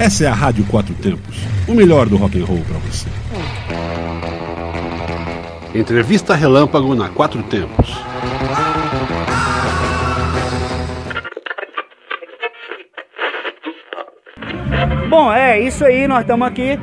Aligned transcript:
Essa 0.00 0.24
é 0.24 0.28
a 0.28 0.32
Rádio 0.32 0.64
Quatro 0.64 0.94
Tempos, 0.94 1.36
o 1.68 1.74
melhor 1.74 2.08
do 2.08 2.16
rock 2.16 2.40
and 2.40 2.46
roll 2.46 2.62
para 2.66 2.78
você. 2.78 3.06
Entrevista 5.74 6.34
Relâmpago 6.34 6.94
na 6.94 7.10
Quatro 7.10 7.42
Tempos. 7.42 8.02
Bom, 15.10 15.30
é 15.30 15.60
isso 15.60 15.84
aí, 15.84 16.08
nós 16.08 16.22
estamos 16.22 16.48
aqui 16.48 16.80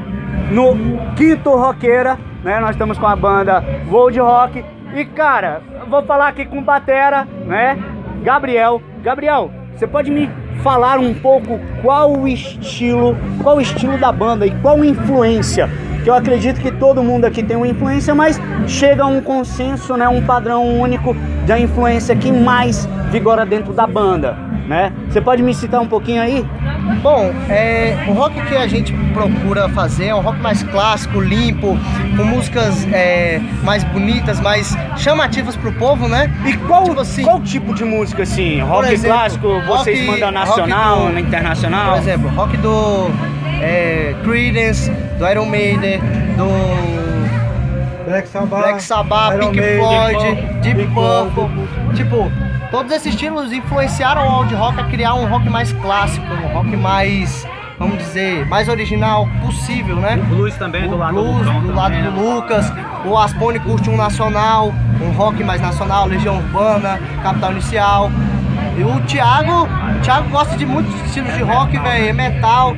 no 0.51 0.75
Quinto 1.15 1.49
Roqueira, 1.49 2.19
né? 2.43 2.59
Nós 2.59 2.75
estamos 2.75 2.99
com 2.99 3.07
a 3.07 3.15
banda 3.15 3.63
World 3.89 4.19
Rock. 4.19 4.63
E 4.93 5.05
cara, 5.05 5.63
vou 5.89 6.03
falar 6.03 6.27
aqui 6.27 6.45
com 6.45 6.59
o 6.59 6.63
Batera, 6.63 7.27
né? 7.47 7.83
Gabriel. 8.23 8.79
Gabriel, 9.01 9.51
você 9.75 9.87
pode 9.87 10.11
me 10.11 10.29
falar 10.63 10.99
um 10.99 11.13
pouco 11.13 11.59
qual 11.81 12.13
o 12.13 12.27
estilo, 12.27 13.15
qual 13.41 13.57
o 13.57 13.61
estilo 13.61 13.97
da 13.97 14.11
banda 14.11 14.45
e 14.45 14.51
qual 14.61 14.83
influência? 14.83 15.69
Que 16.03 16.09
eu 16.09 16.13
acredito 16.13 16.61
que 16.61 16.71
todo 16.71 17.03
mundo 17.03 17.25
aqui 17.25 17.43
tem 17.43 17.57
uma 17.57 17.67
influência, 17.67 18.15
mas 18.15 18.39
chega 18.67 19.03
a 19.03 19.07
um 19.07 19.21
consenso, 19.21 19.95
né? 19.97 20.07
Um 20.07 20.21
padrão 20.21 20.79
único 20.79 21.15
da 21.45 21.59
influência 21.59 22.15
que 22.15 22.31
mais 22.31 22.87
vigora 23.11 23.45
dentro 23.45 23.73
da 23.73 23.85
banda, 23.85 24.33
né? 24.67 24.93
Você 25.09 25.19
pode 25.21 25.43
me 25.43 25.53
citar 25.53 25.81
um 25.81 25.87
pouquinho 25.87 26.21
aí? 26.21 26.45
Bom, 27.01 27.31
é, 27.49 28.05
o 28.07 28.13
rock 28.13 28.41
que 28.47 28.55
a 28.55 28.67
gente 28.67 28.93
procura 29.13 29.69
fazer 29.69 30.07
é 30.07 30.15
um 30.15 30.21
rock 30.21 30.39
mais 30.39 30.63
clássico, 30.63 31.19
limpo, 31.19 31.77
com 32.15 32.23
músicas 32.23 32.85
é, 32.91 33.41
mais 33.63 33.83
bonitas, 33.83 34.39
mais 34.39 34.75
chamativas 34.97 35.55
pro 35.55 35.71
povo, 35.73 36.07
né? 36.07 36.31
E 36.45 36.53
qual, 36.57 36.85
tipo 36.85 37.01
assim, 37.01 37.23
qual 37.23 37.41
tipo 37.41 37.73
de 37.73 37.83
música 37.83 38.23
assim? 38.23 38.59
Rock 38.61 38.93
exemplo, 38.93 39.17
clássico, 39.17 39.61
vocês 39.61 39.99
rock, 39.99 40.11
mandam 40.11 40.31
nacional, 40.31 41.11
do, 41.11 41.19
internacional? 41.19 41.91
Por 41.91 41.99
exemplo, 41.99 42.29
rock 42.29 42.57
do 42.57 43.09
é, 43.61 44.15
Creedence, 44.23 44.89
do 45.17 45.27
Iron 45.27 45.45
Maiden, 45.45 45.99
do 46.37 46.47
Black 48.05 48.27
Sabbath, 48.27 48.61
Black 48.61 48.83
Sabbath 48.83 49.39
Pink 49.39 49.59
Floyd, 49.59 50.61
Deep 50.61 50.87
Purple, 50.93 51.49
tipo 51.95 52.31
Todos 52.71 52.91
esses 52.91 53.13
estilos 53.13 53.53
influenciaram 53.53 54.27
o 54.27 54.39
old 54.39 54.53
rock 54.53 54.79
a 54.79 54.83
criar 54.83 55.13
um 55.13 55.25
rock 55.25 55.49
mais 55.49 55.71
clássico, 55.71 56.25
um 56.25 56.46
rock 56.57 56.75
mais, 56.75 57.47
vamos 57.77 57.99
dizer, 57.99 58.45
mais 58.47 58.67
original 58.67 59.27
possível, 59.45 59.97
né? 59.97 60.19
O 60.23 60.25
blues 60.25 60.55
também 60.55 60.85
o 60.87 60.89
do 60.89 60.97
lado 60.97 61.13
blues, 61.13 61.45
do, 61.45 61.67
do 61.67 61.73
lado 61.75 61.95
do 61.95 62.19
Lucas. 62.19 62.71
O 63.05 63.15
Aspone 63.15 63.59
curte 63.59 63.89
um 63.89 63.95
nacional, 63.95 64.73
um 64.99 65.11
rock 65.11 65.43
mais 65.43 65.61
nacional, 65.61 66.07
Legião 66.07 66.37
Urbana, 66.37 66.99
Capital 67.21 67.51
Inicial. 67.51 68.11
E 68.75 68.83
o 68.83 68.99
Thiago, 69.01 69.67
o 69.67 70.01
Thiago 70.01 70.29
gosta 70.29 70.57
de 70.57 70.65
muitos 70.65 70.93
estilos 71.05 71.31
de 71.33 71.43
rock, 71.43 71.77
velho, 71.77 72.09
é 72.09 72.13
metal, 72.13 72.75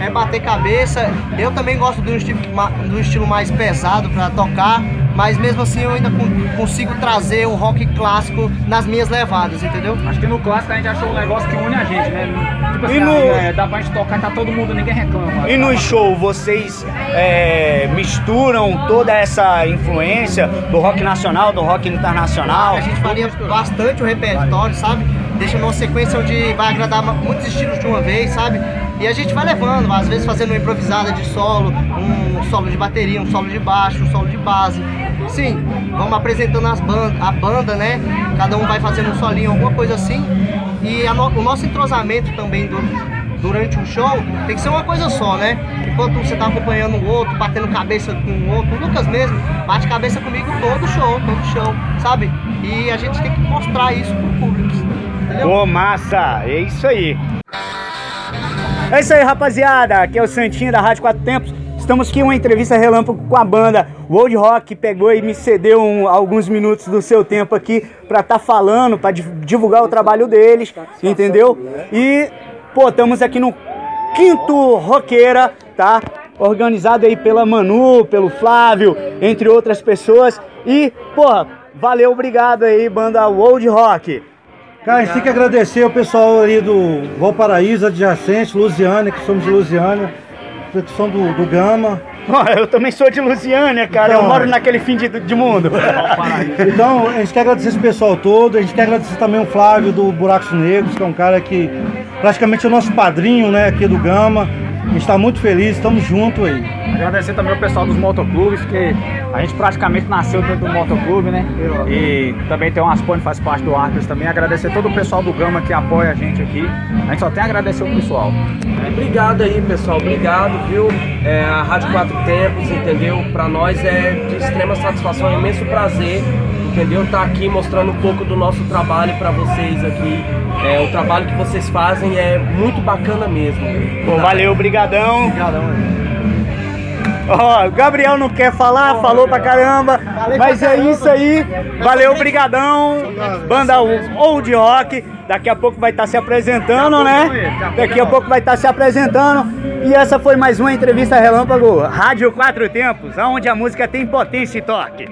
é 0.00 0.10
bater 0.10 0.40
cabeça. 0.42 1.08
Eu 1.38 1.52
também 1.52 1.78
gosto 1.78 2.02
de 2.02 2.10
um 2.10 2.16
estilo, 2.16 2.40
de 2.40 2.94
um 2.94 2.98
estilo 2.98 3.26
mais 3.26 3.48
pesado 3.50 4.08
para 4.10 4.30
tocar 4.30 4.82
mas 5.20 5.36
mesmo 5.36 5.60
assim 5.60 5.82
eu 5.82 5.90
ainda 5.90 6.10
consigo 6.56 6.94
trazer 6.94 7.46
o 7.46 7.54
rock 7.54 7.84
clássico 7.88 8.50
nas 8.66 8.86
minhas 8.86 9.10
levadas, 9.10 9.62
entendeu? 9.62 9.94
Acho 10.06 10.18
que 10.18 10.26
no 10.26 10.38
clássico 10.38 10.72
a 10.72 10.76
gente 10.76 10.88
achou 10.88 11.10
um 11.10 11.12
negócio 11.12 11.46
que 11.46 11.56
une 11.56 11.74
a 11.74 11.84
gente, 11.84 12.08
né? 12.08 12.70
Tipo 12.72 12.86
assim, 12.86 12.96
e 12.96 13.00
no... 13.00 13.12
é, 13.12 13.52
dá 13.52 13.66
pra 13.66 13.82
gente 13.82 13.92
tocar 13.92 14.16
e 14.16 14.22
tá 14.22 14.30
todo 14.30 14.50
mundo, 14.50 14.72
ninguém 14.72 14.94
reclama. 14.94 15.46
E 15.46 15.58
no 15.58 15.76
show, 15.76 16.16
vocês 16.16 16.86
é, 17.12 17.86
misturam 17.94 18.86
toda 18.88 19.12
essa 19.12 19.66
influência 19.66 20.46
do 20.46 20.78
rock 20.78 21.02
nacional, 21.02 21.52
do 21.52 21.60
rock 21.60 21.86
internacional? 21.86 22.76
A 22.76 22.80
gente 22.80 23.00
varia 23.02 23.28
bastante 23.46 24.02
o 24.02 24.06
repertório, 24.06 24.74
sabe? 24.74 25.04
Deixa 25.38 25.58
numa 25.58 25.74
sequência 25.74 26.18
onde 26.18 26.54
vai 26.54 26.70
agradar 26.70 27.02
muitos 27.02 27.46
estilos 27.46 27.78
de 27.78 27.86
uma 27.86 28.00
vez, 28.00 28.30
sabe? 28.30 28.58
E 29.00 29.06
a 29.06 29.14
gente 29.14 29.32
vai 29.32 29.46
levando, 29.46 29.90
às 29.90 30.06
vezes 30.06 30.26
fazendo 30.26 30.50
uma 30.50 30.58
improvisada 30.58 31.10
de 31.12 31.24
solo, 31.24 31.70
um 31.70 32.42
solo 32.50 32.70
de 32.70 32.76
bateria, 32.76 33.22
um 33.22 33.26
solo 33.30 33.48
de 33.48 33.58
baixo, 33.58 34.04
um 34.04 34.10
solo 34.10 34.28
de 34.28 34.36
base. 34.36 34.82
Sim, 35.28 35.58
vamos 35.90 36.12
apresentando 36.12 36.66
as 36.66 36.80
banda, 36.80 37.24
a 37.24 37.32
banda, 37.32 37.74
né? 37.76 37.98
Cada 38.36 38.58
um 38.58 38.66
vai 38.66 38.78
fazendo 38.78 39.12
um 39.12 39.14
solinho, 39.14 39.52
alguma 39.52 39.72
coisa 39.72 39.94
assim. 39.94 40.22
E 40.82 41.02
no, 41.14 41.28
o 41.28 41.42
nosso 41.42 41.64
entrosamento 41.64 42.30
também 42.36 42.66
do, 42.66 42.76
durante 43.40 43.78
o 43.78 43.86
show 43.86 44.18
tem 44.46 44.54
que 44.54 44.60
ser 44.60 44.68
uma 44.68 44.84
coisa 44.84 45.08
só, 45.08 45.38
né? 45.38 45.58
Enquanto 45.90 46.12
você 46.18 46.36
tá 46.36 46.48
acompanhando 46.48 46.96
o 46.96 47.06
outro, 47.06 47.34
batendo 47.38 47.68
cabeça 47.68 48.14
com 48.14 48.30
o 48.30 48.56
outro, 48.56 48.76
o 48.76 48.86
Lucas 48.86 49.06
mesmo 49.06 49.38
bate 49.66 49.88
cabeça 49.88 50.20
comigo 50.20 50.46
todo 50.60 50.86
show, 50.88 51.18
todo 51.20 51.46
show, 51.54 51.74
sabe? 52.00 52.30
E 52.62 52.90
a 52.90 52.98
gente 52.98 53.18
tem 53.22 53.32
que 53.32 53.40
mostrar 53.40 53.94
isso 53.94 54.14
pro 54.14 54.28
público. 54.40 54.76
Entendeu? 55.22 55.48
Ô, 55.48 55.64
massa! 55.64 56.42
É 56.44 56.60
isso 56.60 56.86
aí. 56.86 57.16
É 58.92 58.98
isso 58.98 59.14
aí, 59.14 59.22
rapaziada. 59.22 60.02
Aqui 60.02 60.18
é 60.18 60.22
o 60.22 60.26
Santinho 60.26 60.72
da 60.72 60.80
Rádio 60.80 61.02
Quatro 61.02 61.22
Tempos. 61.22 61.54
Estamos 61.78 62.10
aqui 62.10 62.18
em 62.18 62.22
uma 62.24 62.34
entrevista 62.34 62.76
relâmpago 62.76 63.24
com 63.28 63.36
a 63.36 63.44
banda 63.44 63.86
World 64.10 64.34
Rock, 64.34 64.66
que 64.66 64.74
pegou 64.74 65.12
e 65.14 65.22
me 65.22 65.32
cedeu 65.32 65.80
um, 65.80 66.08
alguns 66.08 66.48
minutos 66.48 66.88
do 66.88 67.00
seu 67.00 67.24
tempo 67.24 67.54
aqui 67.54 67.86
para 68.08 68.18
estar 68.18 68.40
tá 68.40 68.44
falando, 68.44 68.98
para 68.98 69.12
divulgar 69.12 69.84
o 69.84 69.88
trabalho 69.88 70.26
deles, 70.26 70.74
entendeu? 71.00 71.56
E, 71.92 72.28
pô, 72.74 72.88
estamos 72.88 73.22
aqui 73.22 73.38
no 73.38 73.54
Quinto 74.16 74.74
Roqueira, 74.74 75.52
tá? 75.76 76.02
Organizado 76.36 77.06
aí 77.06 77.16
pela 77.16 77.46
Manu, 77.46 78.04
pelo 78.04 78.28
Flávio, 78.28 78.96
entre 79.22 79.48
outras 79.48 79.80
pessoas. 79.80 80.40
E, 80.66 80.92
pô, 81.14 81.26
valeu, 81.76 82.10
obrigado 82.10 82.64
aí, 82.64 82.88
banda 82.88 83.24
World 83.28 83.68
Rock. 83.68 84.20
Cara, 84.84 84.98
a 84.98 85.04
gente 85.04 85.12
tem 85.12 85.22
que 85.22 85.28
agradecer 85.28 85.84
o 85.84 85.90
pessoal 85.90 86.40
ali 86.40 86.58
do 86.58 87.02
Valparaíso, 87.18 87.86
adjacente, 87.86 88.56
Lusiânia, 88.56 89.12
que 89.12 89.20
somos 89.26 89.44
de 89.44 89.50
Lusiânia, 89.50 90.10
que 90.72 90.90
são 90.92 91.08
do, 91.10 91.34
do 91.34 91.44
Gama. 91.44 92.00
eu 92.56 92.66
também 92.66 92.90
sou 92.90 93.10
de 93.10 93.20
Lusiânia, 93.20 93.86
cara. 93.86 94.14
Então, 94.14 94.22
eu 94.22 94.28
moro 94.28 94.46
naquele 94.46 94.78
fim 94.78 94.96
de, 94.96 95.08
de 95.08 95.34
mundo. 95.34 95.70
então, 96.66 97.08
a 97.08 97.18
gente 97.18 97.32
quer 97.32 97.40
agradecer 97.40 97.68
esse 97.68 97.78
pessoal 97.78 98.16
todo. 98.16 98.56
A 98.56 98.62
gente 98.62 98.72
quer 98.72 98.82
agradecer 98.84 99.16
também 99.16 99.42
o 99.42 99.46
Flávio 99.46 99.92
do 99.92 100.10
Buracos 100.12 100.50
Negros, 100.52 100.94
que 100.94 101.02
é 101.02 101.06
um 101.06 101.12
cara 101.12 101.42
que 101.42 101.68
praticamente 102.22 102.64
é 102.64 102.68
o 102.68 102.72
nosso 102.72 102.90
padrinho, 102.92 103.50
né, 103.50 103.68
aqui 103.68 103.86
do 103.86 103.98
Gama. 103.98 104.48
A 104.82 104.92
gente 104.92 105.02
está 105.02 105.18
muito 105.18 105.38
feliz, 105.40 105.76
estamos 105.76 106.02
juntos 106.04 106.44
aí. 106.44 106.64
Agradecer 106.94 107.34
também 107.34 107.52
o 107.52 107.60
pessoal 107.60 107.86
dos 107.86 107.96
motoclubes, 107.96 108.64
que 108.64 108.94
a 109.32 109.40
gente 109.40 109.54
praticamente 109.54 110.06
nasceu 110.08 110.42
dentro 110.42 110.66
do 110.66 110.72
motoclube, 110.72 111.30
né? 111.30 111.46
E 111.88 112.34
também 112.48 112.72
tem 112.72 112.82
o 112.82 112.88
Aspone 112.88 113.18
que 113.18 113.24
faz 113.24 113.38
parte 113.38 113.62
do 113.62 113.74
Arcos 113.74 114.06
também. 114.06 114.26
Agradecer 114.26 114.72
todo 114.72 114.88
o 114.88 114.92
pessoal 114.92 115.22
do 115.22 115.32
Gama 115.32 115.60
que 115.62 115.72
apoia 115.72 116.10
a 116.10 116.14
gente 116.14 116.42
aqui. 116.42 116.66
A 117.06 117.10
gente 117.10 117.20
só 117.20 117.30
tem 117.30 117.42
a 117.42 117.46
agradecer 117.46 117.84
o 117.84 117.94
pessoal. 117.94 118.32
Obrigado 118.88 119.42
aí, 119.42 119.62
pessoal. 119.62 119.98
Obrigado, 119.98 120.68
viu? 120.68 120.88
É, 121.24 121.44
a 121.44 121.62
Rádio 121.62 121.92
Quatro 121.92 122.16
Tempos, 122.24 122.70
entendeu? 122.70 123.24
Para 123.32 123.48
nós 123.48 123.82
é 123.84 124.12
de 124.28 124.36
extrema 124.36 124.74
satisfação, 124.74 125.28
é 125.28 125.34
imenso 125.34 125.64
prazer 125.66 126.22
entendeu? 126.70 127.06
Tá 127.10 127.22
aqui 127.22 127.48
mostrando 127.48 127.90
um 127.90 128.00
pouco 128.00 128.24
do 128.24 128.36
nosso 128.36 128.62
trabalho 128.64 129.16
para 129.18 129.30
vocês 129.30 129.84
aqui. 129.84 130.24
É, 130.64 130.80
o 130.80 130.90
trabalho 130.90 131.26
que 131.26 131.34
vocês 131.34 131.68
fazem 131.68 132.18
é 132.18 132.38
muito 132.38 132.80
bacana 132.80 133.26
mesmo. 133.26 133.66
Pô, 134.04 134.16
valeu, 134.16 134.54
brigadão. 134.54 135.26
Obrigadão. 135.26 135.90
Ó, 137.28 137.64
oh, 137.64 137.70
Gabriel 137.70 138.18
não 138.18 138.28
quer 138.28 138.52
falar, 138.52 138.96
oh, 138.96 139.02
falou 139.02 139.28
pra 139.28 139.38
caramba, 139.38 140.00
mas 140.36 140.60
é 140.64 140.76
isso 140.76 141.08
aí. 141.08 141.46
Valeu, 141.80 142.12
brigadão. 142.16 142.96
Banda 143.48 143.80
Old 143.80 144.52
Rock, 144.52 145.04
daqui 145.28 145.48
a 145.48 145.54
pouco 145.54 145.80
vai 145.80 145.90
estar 145.90 146.02
tá 146.02 146.06
se 146.08 146.16
apresentando, 146.16 147.04
né? 147.04 147.70
Daqui 147.76 148.00
a 148.00 148.06
pouco 148.06 148.28
vai 148.28 148.40
estar 148.40 148.52
tá 148.52 148.56
se 148.56 148.66
apresentando. 148.66 149.48
E 149.84 149.94
essa 149.94 150.18
foi 150.18 150.34
mais 150.34 150.58
uma 150.58 150.72
entrevista 150.72 151.20
Relâmpago 151.20 151.80
Rádio 151.82 152.32
Quatro 152.32 152.68
Tempos, 152.68 153.16
onde 153.16 153.48
a 153.48 153.54
música 153.54 153.86
tem 153.86 154.04
potência 154.04 154.58
e 154.58 154.62
toque. 154.62 155.08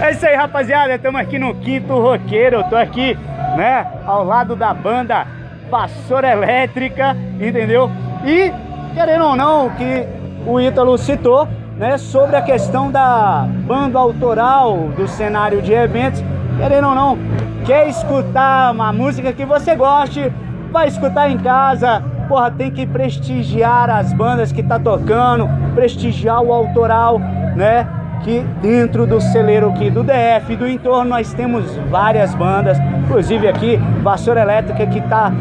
É 0.00 0.10
isso 0.10 0.26
aí, 0.26 0.34
rapaziada. 0.34 0.94
Estamos 0.94 1.20
aqui 1.20 1.38
no 1.38 1.54
Quinto 1.54 1.94
Roqueiro. 2.00 2.56
Eu 2.56 2.64
tô 2.64 2.76
aqui, 2.76 3.16
né, 3.56 3.86
ao 4.06 4.24
lado 4.24 4.56
da 4.56 4.74
banda 4.74 5.26
Vassoura 5.70 6.30
Elétrica, 6.30 7.16
entendeu? 7.40 7.90
E, 8.24 8.52
querendo 8.94 9.24
ou 9.24 9.36
não, 9.36 9.70
que 9.70 10.06
o 10.46 10.60
Ítalo 10.60 10.98
citou, 10.98 11.48
né, 11.76 11.96
sobre 11.98 12.36
a 12.36 12.42
questão 12.42 12.90
da 12.90 13.46
banda 13.66 13.98
autoral 13.98 14.76
do 14.96 15.06
cenário 15.08 15.62
de 15.62 15.72
eventos. 15.72 16.22
Querendo 16.58 16.88
ou 16.88 16.94
não, 16.94 17.18
quer 17.64 17.88
escutar 17.88 18.72
uma 18.72 18.92
música 18.92 19.32
que 19.32 19.44
você 19.44 19.74
goste, 19.74 20.32
vai 20.70 20.88
escutar 20.88 21.30
em 21.30 21.38
casa. 21.38 22.02
Porra, 22.28 22.50
tem 22.50 22.70
que 22.70 22.86
prestigiar 22.86 23.90
as 23.90 24.12
bandas 24.12 24.52
que 24.52 24.62
tá 24.62 24.78
tocando, 24.78 25.48
prestigiar 25.74 26.42
o 26.42 26.52
autoral, 26.52 27.18
né? 27.56 27.86
Que 28.22 28.40
dentro 28.60 29.06
do 29.06 29.20
celeiro 29.20 29.70
aqui 29.70 29.90
do 29.90 30.02
DF, 30.02 30.56
do 30.56 30.68
entorno, 30.68 31.10
nós 31.10 31.32
temos 31.32 31.76
várias 31.90 32.34
bandas, 32.34 32.78
inclusive 33.04 33.48
aqui 33.48 33.76
Vassoura 34.02 34.40
Elétrica 34.42 34.86
que 34.86 34.98
está 34.98 35.32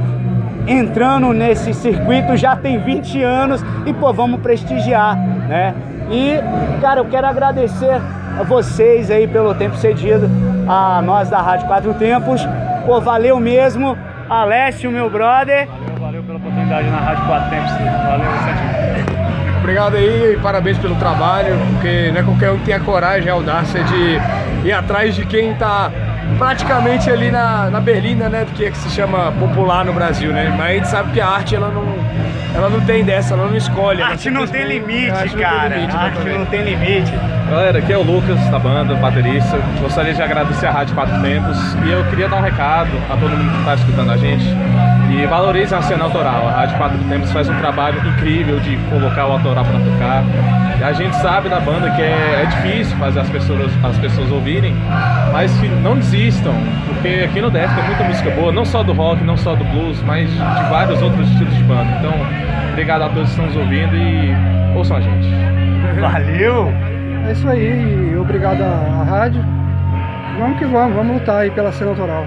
entrando 0.67 1.33
nesse 1.33 1.73
circuito 1.73 2.35
já 2.37 2.55
tem 2.55 2.77
20 2.77 3.23
anos 3.23 3.63
e 3.85 3.93
pô, 3.93 4.13
vamos 4.13 4.41
prestigiar, 4.41 5.17
né? 5.17 5.73
E, 6.09 6.39
cara, 6.81 6.99
eu 6.99 7.05
quero 7.05 7.25
agradecer 7.27 8.01
a 8.39 8.43
vocês 8.43 9.09
aí 9.09 9.27
pelo 9.27 9.53
tempo 9.55 9.75
cedido, 9.77 10.29
a 10.67 11.01
nós 11.01 11.29
da 11.29 11.41
Rádio 11.41 11.67
Quatro 11.67 11.93
Tempos. 11.93 12.41
Pô, 12.85 12.99
valeu 12.99 13.39
mesmo. 13.39 13.97
Alessio, 14.29 14.91
meu 14.91 15.09
brother. 15.09 15.67
Valeu 15.99 16.23
pela 16.23 16.37
oportunidade 16.37 16.61
oportunidade 16.71 16.89
na 16.89 16.97
Rádio 16.97 17.25
Quatro 17.25 17.49
Tempos. 17.49 17.71
Valeu, 17.71 18.31
Santinho. 18.45 18.70
Obrigado 19.61 19.95
aí 19.95 20.33
e 20.33 20.37
parabéns 20.37 20.79
pelo 20.79 20.95
trabalho, 20.95 21.55
porque 21.73 22.09
não 22.11 22.19
é 22.19 22.23
qualquer 22.23 22.49
um 22.49 22.57
que 22.57 22.65
tem 22.65 22.73
a 22.73 22.79
coragem, 22.79 23.29
a 23.29 23.33
audácia 23.33 23.83
de 23.83 24.67
ir 24.67 24.73
atrás 24.73 25.15
de 25.15 25.23
quem 25.23 25.51
está 25.51 25.91
praticamente 26.39 27.11
ali 27.11 27.29
na, 27.29 27.69
na 27.69 27.79
Berlina, 27.79 28.27
né, 28.27 28.43
do 28.43 28.51
que, 28.53 28.65
é 28.65 28.71
que 28.71 28.77
se 28.77 28.89
chama 28.89 29.31
popular 29.33 29.85
no 29.85 29.93
Brasil, 29.93 30.33
né? 30.33 30.51
Mas 30.57 30.67
a 30.67 30.73
gente 30.73 30.87
sabe 30.87 31.11
que 31.11 31.21
a 31.21 31.27
arte 31.27 31.55
ela 31.55 31.69
não, 31.69 31.85
ela 32.55 32.69
não 32.69 32.81
tem 32.81 33.03
dessa, 33.03 33.35
ela 33.35 33.45
não 33.45 33.55
escolhe. 33.55 34.01
A 34.01 34.07
arte 34.07 34.31
não 34.31 34.47
tem 34.47 34.65
limite, 34.65 35.11
a 35.11 35.19
arte 35.19 35.35
não 35.35 35.37
tem 35.37 35.45
cara. 35.45 35.75
limite, 35.75 35.95
a 35.95 35.99
arte 35.99 36.29
não 36.29 36.45
tem 36.47 36.63
limite. 36.63 37.11
Galera, 37.47 37.77
aqui 37.77 37.93
é 37.93 37.97
o 37.97 38.01
Lucas 38.01 38.39
da 38.49 38.57
banda, 38.57 38.95
baterista. 38.95 39.59
Gostaria 39.79 40.15
de 40.15 40.21
agradecer 40.23 40.65
a 40.65 40.71
Rádio 40.71 40.95
Quatro 40.95 41.21
Tempos 41.21 41.57
e 41.85 41.91
eu 41.91 42.03
queria 42.05 42.27
dar 42.27 42.37
um 42.37 42.41
recado 42.41 42.89
a 43.11 43.15
todo 43.15 43.29
mundo 43.29 43.51
que 43.51 43.59
está 43.59 43.75
escutando 43.75 44.11
a 44.11 44.17
gente 44.17 44.45
e 45.11 45.25
valorize 45.27 45.75
a 45.75 45.81
cena 45.81 46.05
autoral. 46.05 46.47
A 46.47 46.51
Rádio 46.51 46.77
Quatro 46.77 46.97
Tempos 47.09 47.31
faz 47.31 47.49
um 47.49 47.57
trabalho 47.57 47.99
incrível 48.07 48.59
de 48.59 48.77
colocar 48.89 49.27
o 49.27 49.33
autoral 49.33 49.65
para 49.65 49.79
tocar. 49.79 50.23
E 50.79 50.83
a 50.83 50.93
gente 50.93 51.15
sabe 51.17 51.49
da 51.49 51.59
banda 51.59 51.91
que 51.91 52.01
é, 52.01 52.43
é 52.43 52.45
difícil 52.45 52.95
fazer 52.97 53.19
as 53.19 53.29
pessoas, 53.29 53.71
as 53.83 53.97
pessoas 53.97 54.31
ouvirem, 54.31 54.73
mas 55.31 55.51
que 55.59 55.67
não 55.67 55.95
desistam, 55.97 56.53
porque 56.87 57.25
aqui 57.25 57.41
no 57.41 57.51
DF 57.51 57.75
tem 57.75 57.85
muita 57.85 58.03
música 58.03 58.31
boa, 58.31 58.51
não 58.51 58.65
só 58.65 58.81
do 58.81 58.93
rock, 58.93 59.23
não 59.23 59.37
só 59.37 59.53
do 59.53 59.63
blues, 59.65 60.01
mas 60.03 60.29
de 60.31 60.69
vários 60.69 61.01
outros 61.01 61.29
estilos 61.29 61.55
de 61.55 61.63
banda. 61.63 61.91
Então, 61.99 62.13
obrigado 62.71 63.03
a 63.03 63.09
todos 63.09 63.23
que 63.25 63.29
estão 63.29 63.45
nos 63.45 63.55
ouvindo 63.57 63.95
e 63.95 64.33
ouçam 64.75 64.97
a 64.97 65.01
gente. 65.01 65.27
Valeu! 65.99 66.73
É 67.27 67.33
isso 67.33 67.47
aí, 67.47 68.17
obrigado 68.17 68.61
à 68.61 69.01
à 69.01 69.03
rádio. 69.03 69.45
Vamos 70.39 70.57
que 70.57 70.65
vamos, 70.65 70.95
vamos 70.95 71.13
lutar 71.19 71.41
aí 71.41 71.51
pela 71.51 71.71
cena 71.71 71.91
autoral. 71.91 72.25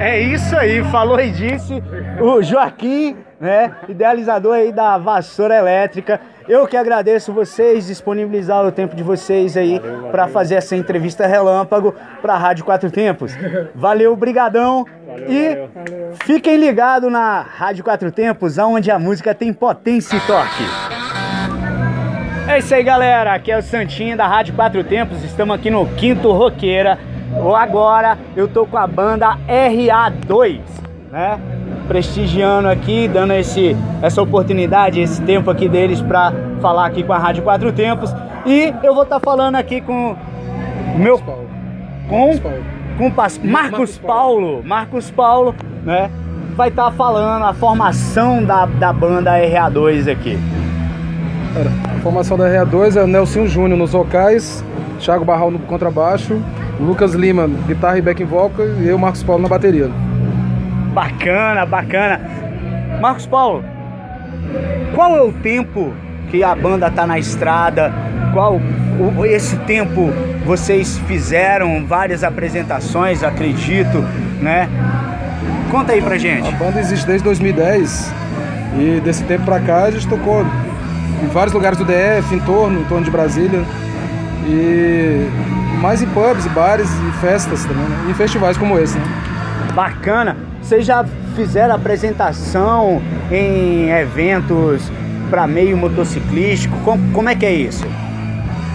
É 0.00 0.18
isso 0.18 0.56
aí, 0.56 0.82
falou 0.84 1.20
e 1.20 1.30
disse 1.30 1.74
o 2.18 2.42
Joaquim, 2.42 3.18
né, 3.38 3.70
idealizador 3.86 4.54
aí 4.54 4.72
da 4.72 4.96
vassoura 4.96 5.54
elétrica. 5.54 6.18
Eu 6.48 6.66
que 6.66 6.74
agradeço 6.74 7.34
vocês 7.34 7.86
disponibilizar 7.86 8.66
o 8.66 8.72
tempo 8.72 8.96
de 8.96 9.02
vocês 9.02 9.58
aí 9.58 9.78
para 10.10 10.26
fazer 10.26 10.54
essa 10.54 10.74
entrevista 10.74 11.26
relâmpago 11.26 11.94
para 12.22 12.32
a 12.32 12.38
Rádio 12.38 12.64
Quatro 12.64 12.90
Tempos. 12.90 13.36
Valeu, 13.74 14.16
brigadão. 14.16 14.86
e 15.28 15.68
fiquem 16.24 16.56
ligados 16.56 17.12
na 17.12 17.42
Rádio 17.42 17.84
Quatro 17.84 18.10
Tempos, 18.10 18.56
onde 18.56 18.90
a 18.90 18.98
música 18.98 19.34
tem 19.34 19.52
potência 19.52 20.16
e 20.16 20.20
torque. 20.20 20.64
É 22.48 22.58
isso 22.58 22.74
aí, 22.74 22.82
galera. 22.82 23.34
Aqui 23.34 23.52
é 23.52 23.58
o 23.58 23.62
Santinho 23.62 24.16
da 24.16 24.26
Rádio 24.26 24.54
Quatro 24.54 24.82
Tempos. 24.82 25.22
Estamos 25.22 25.54
aqui 25.54 25.70
no 25.70 25.86
Quinto 25.94 26.32
Roqueira. 26.32 26.98
Agora 27.56 28.18
eu 28.36 28.48
tô 28.48 28.66
com 28.66 28.76
a 28.76 28.86
banda 28.86 29.36
RA2, 29.48 30.60
né? 31.12 31.38
Prestigiando 31.86 32.68
aqui, 32.68 33.08
dando 33.08 33.32
esse, 33.32 33.76
essa 34.02 34.22
oportunidade, 34.22 35.00
esse 35.00 35.20
tempo 35.22 35.50
aqui 35.50 35.68
deles 35.68 36.00
para 36.00 36.32
falar 36.60 36.86
aqui 36.86 37.02
com 37.02 37.12
a 37.12 37.18
Rádio 37.18 37.42
Quatro 37.42 37.72
Tempos. 37.72 38.14
E 38.46 38.72
eu 38.82 38.94
vou 38.94 39.02
estar 39.04 39.20
falando 39.20 39.56
aqui 39.56 39.80
com 39.80 40.16
o 40.94 40.98
meu 40.98 41.18
com 42.08 42.38
com 42.98 43.10
pas- 43.10 43.38
Marcos 43.38 43.96
Paulo, 43.98 44.62
Marcos 44.64 45.10
Paulo, 45.10 45.54
né? 45.84 46.10
Vai 46.56 46.68
estar 46.68 46.90
falando 46.92 47.44
a 47.44 47.54
formação 47.54 48.44
da, 48.44 48.66
da 48.66 48.92
banda 48.92 49.32
RA2 49.38 50.10
aqui. 50.10 50.38
A 51.96 52.00
formação 52.02 52.36
da 52.36 52.44
RA2 52.48 52.96
é 52.96 53.02
o 53.02 53.06
Nelson 53.06 53.46
Júnior 53.46 53.78
nos 53.78 53.92
vocais, 53.92 54.64
Thiago 54.98 55.24
Barral 55.24 55.50
no 55.50 55.58
contrabaixo, 55.60 56.40
Lucas 56.80 57.12
Lima, 57.14 57.46
guitarra 57.66 57.98
e 57.98 58.02
backing 58.02 58.24
vocal 58.24 58.66
e 58.80 58.88
eu, 58.88 58.98
Marcos 58.98 59.22
Paulo, 59.22 59.42
na 59.42 59.48
bateria. 59.48 59.90
Bacana, 60.94 61.66
bacana. 61.66 62.20
Marcos 63.00 63.26
Paulo, 63.26 63.62
qual 64.94 65.16
é 65.16 65.22
o 65.22 65.32
tempo 65.32 65.92
que 66.30 66.42
a 66.42 66.54
banda 66.54 66.90
tá 66.90 67.06
na 67.06 67.18
estrada? 67.18 67.92
Qual 68.32 68.60
o- 69.16 69.24
esse 69.26 69.56
tempo 69.58 70.10
vocês 70.46 70.98
fizeram 71.06 71.84
várias 71.86 72.24
apresentações, 72.24 73.22
acredito, 73.22 74.04
né? 74.40 74.68
Conta 75.70 75.92
aí 75.92 76.02
pra 76.02 76.16
gente. 76.18 76.48
A 76.48 76.52
banda 76.56 76.80
existe 76.80 77.06
desde 77.06 77.24
2010 77.24 78.12
e 78.78 79.00
desse 79.00 79.22
tempo 79.24 79.44
pra 79.44 79.60
cá 79.60 79.84
a 79.84 79.90
gente 79.90 80.08
tocou 80.08 80.44
em 81.22 81.26
vários 81.28 81.52
lugares 81.52 81.78
do 81.78 81.84
DF, 81.84 82.34
em 82.34 82.40
torno, 82.40 82.80
em 82.80 82.84
torno 82.84 83.04
de 83.04 83.10
Brasília. 83.10 83.62
E 84.48 85.28
mais 85.80 86.02
em 86.02 86.06
pubs, 86.08 86.46
bares 86.48 86.88
e 86.90 87.12
festas 87.20 87.64
também, 87.64 87.84
né? 87.84 88.06
E 88.10 88.14
festivais 88.14 88.56
como 88.56 88.78
esse, 88.78 88.98
né? 88.98 89.04
Bacana. 89.74 90.36
Vocês 90.60 90.84
já 90.84 91.04
fizeram 91.34 91.74
apresentação 91.74 93.00
em 93.30 93.88
eventos 93.90 94.90
para 95.30 95.46
meio 95.46 95.76
motociclístico? 95.76 96.76
Como, 96.84 97.12
como 97.12 97.28
é 97.28 97.34
que 97.34 97.46
é 97.46 97.52
isso? 97.52 97.86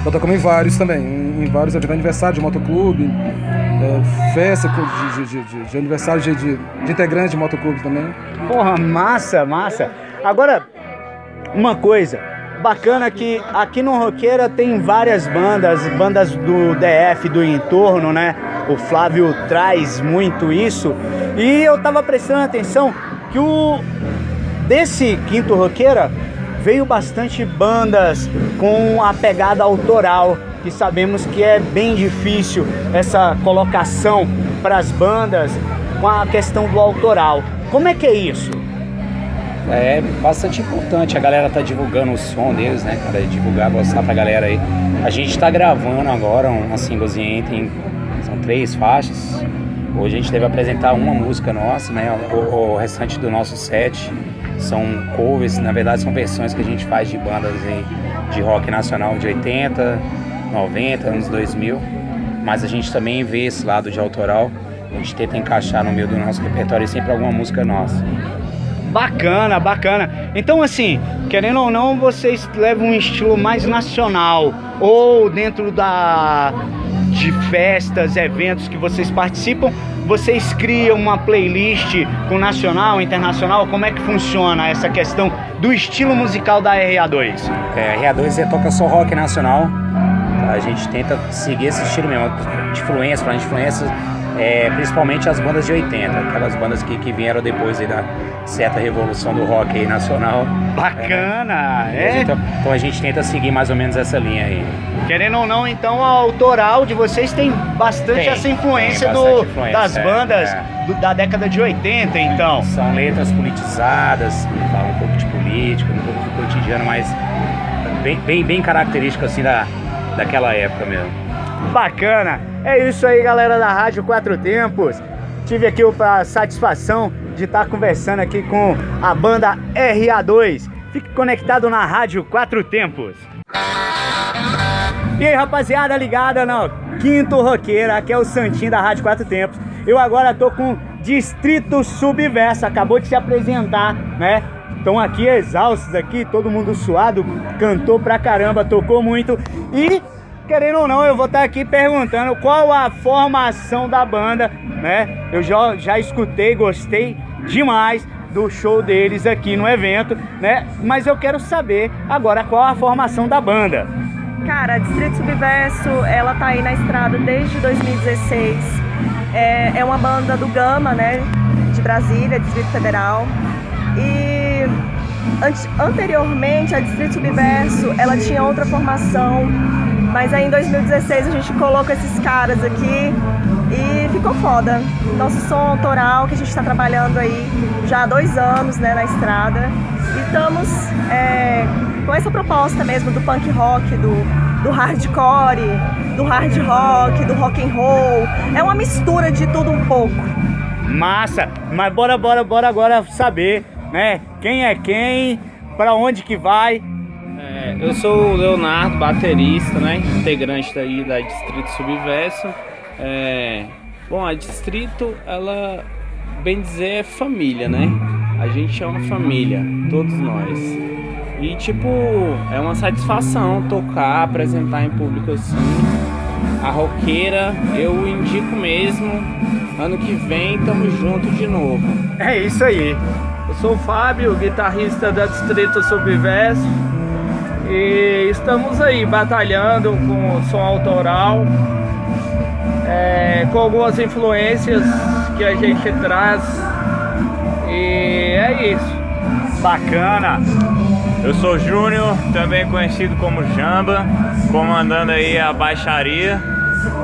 Já 0.03 0.11
tocamos 0.11 0.35
em 0.35 0.39
vários 0.39 0.77
também, 0.77 1.01
em, 1.03 1.45
vários 1.45 1.75
eventos, 1.75 1.93
aniversário 1.93 2.35
de 2.35 2.41
motoclube, 2.41 3.09
é, 3.11 4.33
festa 4.33 4.67
de, 5.15 5.25
de- 5.25 5.43
de- 5.43 5.63
de 5.65 5.77
aniversário 5.77 6.21
de, 6.21 6.35
de, 6.35 6.57
de 6.85 6.91
integrante 6.91 7.31
de 7.31 7.37
motoclube 7.37 7.81
também. 7.81 8.13
Porra, 8.47 8.77
massa, 8.77 9.45
massa. 9.45 9.91
Agora, 10.23 10.63
uma 11.53 11.75
coisa 11.75 12.19
bacana 12.61 13.09
que 13.11 13.41
aqui 13.53 13.81
no 13.81 13.97
Roqueira 13.97 14.49
tem 14.49 14.79
várias 14.81 15.27
bandas, 15.27 15.85
bandas 15.97 16.31
do 16.31 16.75
DF, 16.75 17.29
do 17.29 17.43
entorno, 17.43 18.11
né? 18.11 18.35
O 18.69 18.77
Flávio 18.77 19.33
traz 19.47 20.01
muito 20.01 20.51
isso. 20.51 20.95
E 21.37 21.63
eu 21.63 21.81
tava 21.81 22.01
prestando 22.01 22.41
atenção 22.41 22.93
que 23.31 23.39
o 23.39 23.79
desse 24.67 25.19
quinto 25.27 25.53
Roqueira 25.55 26.11
veio 26.61 26.85
bastante 26.85 27.45
bandas 27.45 28.27
com 28.59 29.03
a 29.03 29.13
pegada 29.13 29.63
autoral, 29.63 30.37
que 30.63 30.71
sabemos 30.71 31.25
que 31.27 31.43
é 31.43 31.59
bem 31.59 31.93
difícil 31.93 32.65
essa 32.91 33.37
colocação 33.43 34.27
para 34.63 34.77
as 34.77 34.89
bandas 34.91 35.51
com 36.01 36.07
a 36.07 36.25
questão 36.25 36.67
do 36.67 36.79
autoral. 36.79 37.43
Como 37.69 37.87
é 37.87 37.93
que 37.93 38.07
é 38.07 38.13
isso? 38.13 38.49
É 39.71 39.99
bastante 40.21 40.61
importante 40.61 41.17
a 41.17 41.19
galera 41.19 41.49
tá 41.49 41.61
divulgando 41.61 42.11
o 42.11 42.17
som 42.17 42.53
deles, 42.53 42.83
né, 42.83 42.99
cara? 43.03 43.25
Divulgar, 43.25 43.69
mostrar 43.69 44.03
pra 44.03 44.13
galera 44.13 44.45
aí. 44.45 44.59
A 45.03 45.09
gente 45.09 45.37
tá 45.39 45.49
gravando 45.49 46.09
agora 46.09 46.49
uma 46.49 46.77
singlezinha, 46.77 47.43
tem, 47.43 47.71
são 48.23 48.37
três 48.39 48.75
faixas. 48.75 49.43
Hoje 49.97 50.17
a 50.17 50.21
gente 50.21 50.31
deve 50.31 50.45
apresentar 50.45 50.93
uma 50.93 51.13
música 51.13 51.51
nossa, 51.51 51.91
né? 51.91 52.11
O, 52.31 52.35
o 52.35 52.77
restante 52.77 53.17
do 53.17 53.31
nosso 53.31 53.57
set 53.57 54.11
são 54.59 54.83
covers, 55.15 55.57
na 55.57 55.71
verdade 55.71 56.01
são 56.01 56.13
versões 56.13 56.53
que 56.53 56.61
a 56.61 56.65
gente 56.65 56.85
faz 56.85 57.09
de 57.09 57.17
bandas 57.17 57.53
aí 57.65 57.83
de 58.33 58.41
rock 58.41 58.69
nacional 58.69 59.17
de 59.17 59.27
80, 59.27 59.99
90, 60.51 61.07
anos 61.07 61.27
2000. 61.27 61.81
Mas 62.43 62.63
a 62.63 62.67
gente 62.67 62.91
também 62.91 63.23
vê 63.23 63.45
esse 63.45 63.65
lado 63.65 63.89
de 63.89 63.99
autoral. 63.99 64.51
A 64.91 64.97
gente 64.97 65.15
tenta 65.15 65.35
encaixar 65.35 65.83
no 65.83 65.91
meio 65.91 66.07
do 66.07 66.17
nosso 66.17 66.41
repertório 66.41 66.87
sempre 66.87 67.11
alguma 67.11 67.31
música 67.31 67.65
nossa. 67.65 68.05
Bacana, 68.95 69.59
bacana. 69.59 70.31
Então, 70.33 70.61
assim, 70.61 71.01
querendo 71.29 71.59
ou 71.59 71.69
não, 71.69 71.99
vocês 71.99 72.49
levam 72.55 72.87
um 72.87 72.93
estilo 72.93 73.35
mais 73.35 73.65
nacional 73.65 74.53
ou 74.79 75.29
dentro 75.29 75.69
da 75.69 76.53
de 77.09 77.29
festas, 77.49 78.15
eventos 78.15 78.69
que 78.69 78.77
vocês 78.77 79.11
participam, 79.11 79.69
vocês 80.05 80.53
criam 80.53 80.95
uma 80.95 81.17
playlist 81.17 81.93
com 82.29 82.37
nacional, 82.37 83.01
internacional. 83.01 83.67
Como 83.67 83.85
é 83.85 83.91
que 83.91 83.99
funciona 83.99 84.69
essa 84.69 84.89
questão 84.89 85.29
do 85.59 85.73
estilo 85.73 86.15
musical 86.15 86.61
da 86.61 86.73
RA2? 86.75 87.51
É, 87.75 87.97
RA2 87.97 88.29
você 88.29 88.45
toca 88.45 88.71
só 88.71 88.87
rock 88.87 89.13
nacional. 89.13 89.67
A 90.49 90.59
gente 90.59 90.87
tenta 90.87 91.19
seguir 91.33 91.65
esse 91.65 91.83
estilo 91.83 92.07
mesmo, 92.07 92.29
de 92.73 92.79
influência, 92.79 93.29
de 93.29 93.35
influências, 93.35 93.91
é, 94.37 94.69
principalmente 94.75 95.29
as 95.29 95.39
bandas 95.39 95.65
de 95.65 95.71
80, 95.73 96.17
aquelas 96.17 96.55
bandas 96.55 96.83
que, 96.83 96.97
que 96.97 97.11
vieram 97.11 97.41
depois 97.41 97.79
da 97.79 98.03
certa 98.45 98.79
revolução 98.79 99.33
do 99.33 99.45
rock 99.45 99.77
aí 99.77 99.85
nacional. 99.87 100.45
Bacana, 100.75 101.89
é. 101.93 102.21
Então, 102.21 102.37
então 102.59 102.71
a 102.71 102.77
gente 102.77 103.01
tenta 103.01 103.23
seguir 103.23 103.51
mais 103.51 103.69
ou 103.69 103.75
menos 103.75 103.95
essa 103.97 104.17
linha 104.19 104.45
aí. 104.45 104.65
Querendo 105.07 105.37
ou 105.39 105.47
não, 105.47 105.67
então 105.67 106.03
a 106.03 106.07
autoral 106.07 106.85
de 106.85 106.93
vocês 106.93 107.31
tem 107.33 107.51
bastante 107.77 108.21
Tem, 108.21 108.29
essa 108.29 108.49
influência, 108.49 109.07
tem 109.07 109.13
do, 109.13 109.23
bastante 109.23 109.49
influência, 109.51 109.79
das 109.79 109.97
é, 109.97 110.03
bandas 110.03 110.49
é. 110.49 110.63
do- 110.87 110.93
da 110.95 111.13
década 111.13 111.47
de 111.49 111.61
80, 111.61 112.17
então. 112.19 112.63
São 112.63 112.93
letras 112.93 113.31
politizadas, 113.31 114.47
falam 114.71 114.89
um 114.91 114.99
pouco 114.99 115.15
de 115.17 115.25
política, 115.25 115.91
um 115.91 115.97
pouco 115.99 116.19
do 116.19 116.41
cotidiano, 116.47 116.85
mas 116.85 117.07
bem, 118.03 118.19
bem, 118.25 118.43
bem 118.43 118.61
característico 118.61 119.25
assim 119.25 119.43
da, 119.43 119.65
daquela 120.17 120.53
época 120.53 120.85
mesmo. 120.85 121.24
Bacana. 121.71 122.39
É 122.63 122.87
isso 122.87 123.05
aí, 123.05 123.21
galera 123.21 123.57
da 123.59 123.71
Rádio 123.71 124.03
Quatro 124.03 124.37
Tempos. 124.37 125.01
Tive 125.45 125.67
aqui 125.67 125.81
a 125.99 126.23
satisfação 126.23 127.11
de 127.35 127.43
estar 127.43 127.67
conversando 127.67 128.21
aqui 128.21 128.41
com 128.43 128.75
a 129.01 129.13
banda 129.13 129.57
RA2. 129.73 130.69
Fique 130.91 131.09
conectado 131.09 131.69
na 131.69 131.85
Rádio 131.85 132.23
Quatro 132.23 132.63
Tempos. 132.63 133.15
E 135.19 135.25
aí, 135.25 135.33
rapaziada, 135.35 135.95
ligada 135.97 136.45
no 136.45 136.69
Quinto 136.99 137.41
Roqueira, 137.41 137.97
aqui 137.97 138.11
é 138.11 138.17
o 138.17 138.25
Santinho 138.25 138.71
da 138.71 138.81
Rádio 138.81 139.03
Quatro 139.03 139.25
Tempos. 139.25 139.59
Eu 139.85 139.97
agora 139.97 140.33
tô 140.33 140.49
com 140.49 140.77
Distrito 141.01 141.83
Subverso, 141.83 142.65
acabou 142.65 142.99
de 142.99 143.07
se 143.07 143.15
apresentar, 143.15 143.93
né? 143.93 144.43
estão 144.85 144.99
aqui 144.99 145.27
exaustos 145.27 145.95
aqui, 145.95 146.23
todo 146.25 146.51
mundo 146.51 146.75
suado, 146.75 147.25
cantou 147.57 147.99
pra 147.99 148.19
caramba, 148.19 148.63
tocou 148.63 149.01
muito 149.01 149.35
e 149.73 149.99
querendo 150.45 150.79
ou 150.79 150.87
não, 150.87 151.03
eu 151.03 151.15
vou 151.15 151.25
estar 151.25 151.43
aqui 151.43 151.65
perguntando 151.65 152.35
qual 152.37 152.71
a 152.71 152.89
formação 152.89 153.89
da 153.89 154.05
banda, 154.05 154.49
né? 154.81 155.27
Eu 155.31 155.41
já, 155.41 155.75
já 155.75 155.99
escutei, 155.99 156.55
gostei 156.55 157.17
demais 157.47 158.07
do 158.31 158.49
show 158.49 158.81
deles 158.81 159.25
aqui 159.25 159.55
no 159.55 159.67
evento, 159.67 160.15
né? 160.39 160.67
Mas 160.83 161.07
eu 161.07 161.17
quero 161.17 161.39
saber 161.39 161.89
agora 162.09 162.43
qual 162.43 162.63
a 162.63 162.75
formação 162.75 163.27
da 163.27 163.39
banda. 163.41 163.87
Cara, 164.45 164.75
a 164.75 164.77
Distrito 164.77 165.17
Subverso, 165.17 165.89
ela 166.05 166.35
tá 166.35 166.47
aí 166.47 166.61
na 166.61 166.73
estrada 166.73 167.17
desde 167.17 167.57
2016. 167.59 168.57
É, 169.33 169.79
é 169.79 169.85
uma 169.85 169.97
banda 169.97 170.37
do 170.37 170.47
Gama, 170.49 170.93
né? 170.93 171.19
De 171.73 171.81
Brasília, 171.81 172.39
Distrito 172.39 172.67
Federal. 172.67 173.25
E 173.97 174.67
anteriormente 175.81 176.75
a 176.75 176.79
Distrito 176.79 177.15
Subverso, 177.15 177.95
ela 177.97 178.17
tinha 178.17 178.43
outra 178.43 178.65
formação, 178.65 179.47
mas 180.15 180.33
aí 180.33 180.45
em 180.45 180.49
2016 180.49 181.27
a 181.27 181.31
gente 181.31 181.51
colocou 181.55 181.93
esses 181.93 182.19
caras 182.19 182.63
aqui 182.63 183.13
e 183.69 184.07
ficou 184.13 184.33
foda. 184.35 184.81
Nosso 185.17 185.37
som 185.49 185.57
autoral 185.57 186.25
que 186.25 186.35
a 186.35 186.37
gente 186.37 186.47
está 186.47 186.63
trabalhando 186.63 187.17
aí 187.17 187.45
já 187.85 188.03
há 188.03 188.05
dois 188.05 188.37
anos 188.37 188.77
né, 188.77 188.95
na 188.95 189.03
estrada. 189.03 189.69
E 190.15 190.19
estamos 190.21 190.69
é, 191.11 191.65
com 192.05 192.15
essa 192.15 192.31
proposta 192.31 192.81
mesmo 192.85 193.11
do 193.11 193.19
punk 193.23 193.49
rock, 193.49 193.89
do, 193.97 194.63
do 194.63 194.71
hardcore, 194.71 195.67
do 196.15 196.23
hard 196.23 196.57
rock, 196.59 197.25
do 197.25 197.33
rock 197.33 197.61
and 197.61 197.73
roll. 197.73 198.25
É 198.55 198.63
uma 198.63 198.73
mistura 198.73 199.29
de 199.29 199.45
tudo 199.47 199.69
um 199.69 199.83
pouco. 199.83 200.15
Massa! 200.87 201.49
Mas 201.73 201.93
bora, 201.93 202.17
bora, 202.17 202.41
bora 202.41 202.69
agora 202.69 203.03
saber, 203.03 203.65
né? 203.91 204.21
Quem 204.39 204.65
é 204.65 204.75
quem, 204.75 205.41
para 205.75 205.93
onde 205.93 206.23
que 206.23 206.37
vai. 206.37 206.81
Eu 207.79 207.93
sou 207.93 208.33
o 208.33 208.35
Leonardo, 208.35 208.97
baterista, 208.97 209.77
né? 209.79 209.97
Integrante 210.19 210.73
daí 210.73 211.03
da 211.03 211.19
Distrito 211.19 211.67
Subverso. 211.71 212.47
É, 212.97 213.65
bom, 214.09 214.25
a 214.25 214.33
Distrito, 214.33 215.13
ela, 215.27 215.83
bem 216.41 216.61
dizer, 216.61 216.99
é 216.99 217.03
família, 217.03 217.67
né? 217.67 217.91
A 218.39 218.47
gente 218.47 218.81
é 218.81 218.87
uma 218.87 219.01
família, 219.01 219.61
todos 219.89 220.13
nós. 220.13 220.57
E, 221.41 221.53
tipo, 221.57 221.87
é 222.51 222.59
uma 222.59 222.75
satisfação 222.75 223.61
tocar, 223.67 224.23
apresentar 224.23 224.85
em 224.85 224.89
público 224.91 225.31
assim. 225.31 225.57
A 226.63 226.71
roqueira, 226.71 227.53
eu 227.75 228.07
indico 228.07 228.55
mesmo. 228.55 229.11
Ano 229.77 229.97
que 229.97 230.13
vem, 230.13 230.57
tamo 230.59 230.89
junto 230.91 231.29
de 231.31 231.45
novo. 231.45 231.83
É 232.17 232.39
isso 232.39 232.63
aí. 232.63 232.95
Eu 233.49 233.53
sou 233.55 233.73
o 233.73 233.77
Fábio, 233.79 234.33
guitarrista 234.35 235.11
da 235.11 235.25
Distrito 235.25 235.83
Subverso. 235.83 236.94
E 237.69 238.29
estamos 238.29 238.79
aí 238.81 239.05
batalhando 239.05 239.91
com 239.91 240.37
o 240.37 240.43
som 240.43 240.59
autoral 240.59 241.45
é, 242.87 243.47
com 243.51 243.59
algumas 243.59 243.97
influências 243.99 244.83
que 245.37 245.43
a 245.43 245.55
gente 245.55 245.91
traz. 246.01 246.41
E 247.67 248.33
é 248.37 248.73
isso. 248.73 249.61
Bacana! 249.61 250.39
Eu 251.23 251.33
sou 251.35 251.57
Júnior, 251.57 252.15
também 252.31 252.69
conhecido 252.69 253.15
como 253.15 253.43
Jamba, 253.55 254.05
comandando 254.51 255.11
aí 255.11 255.39
a 255.39 255.51
baixaria 255.51 256.39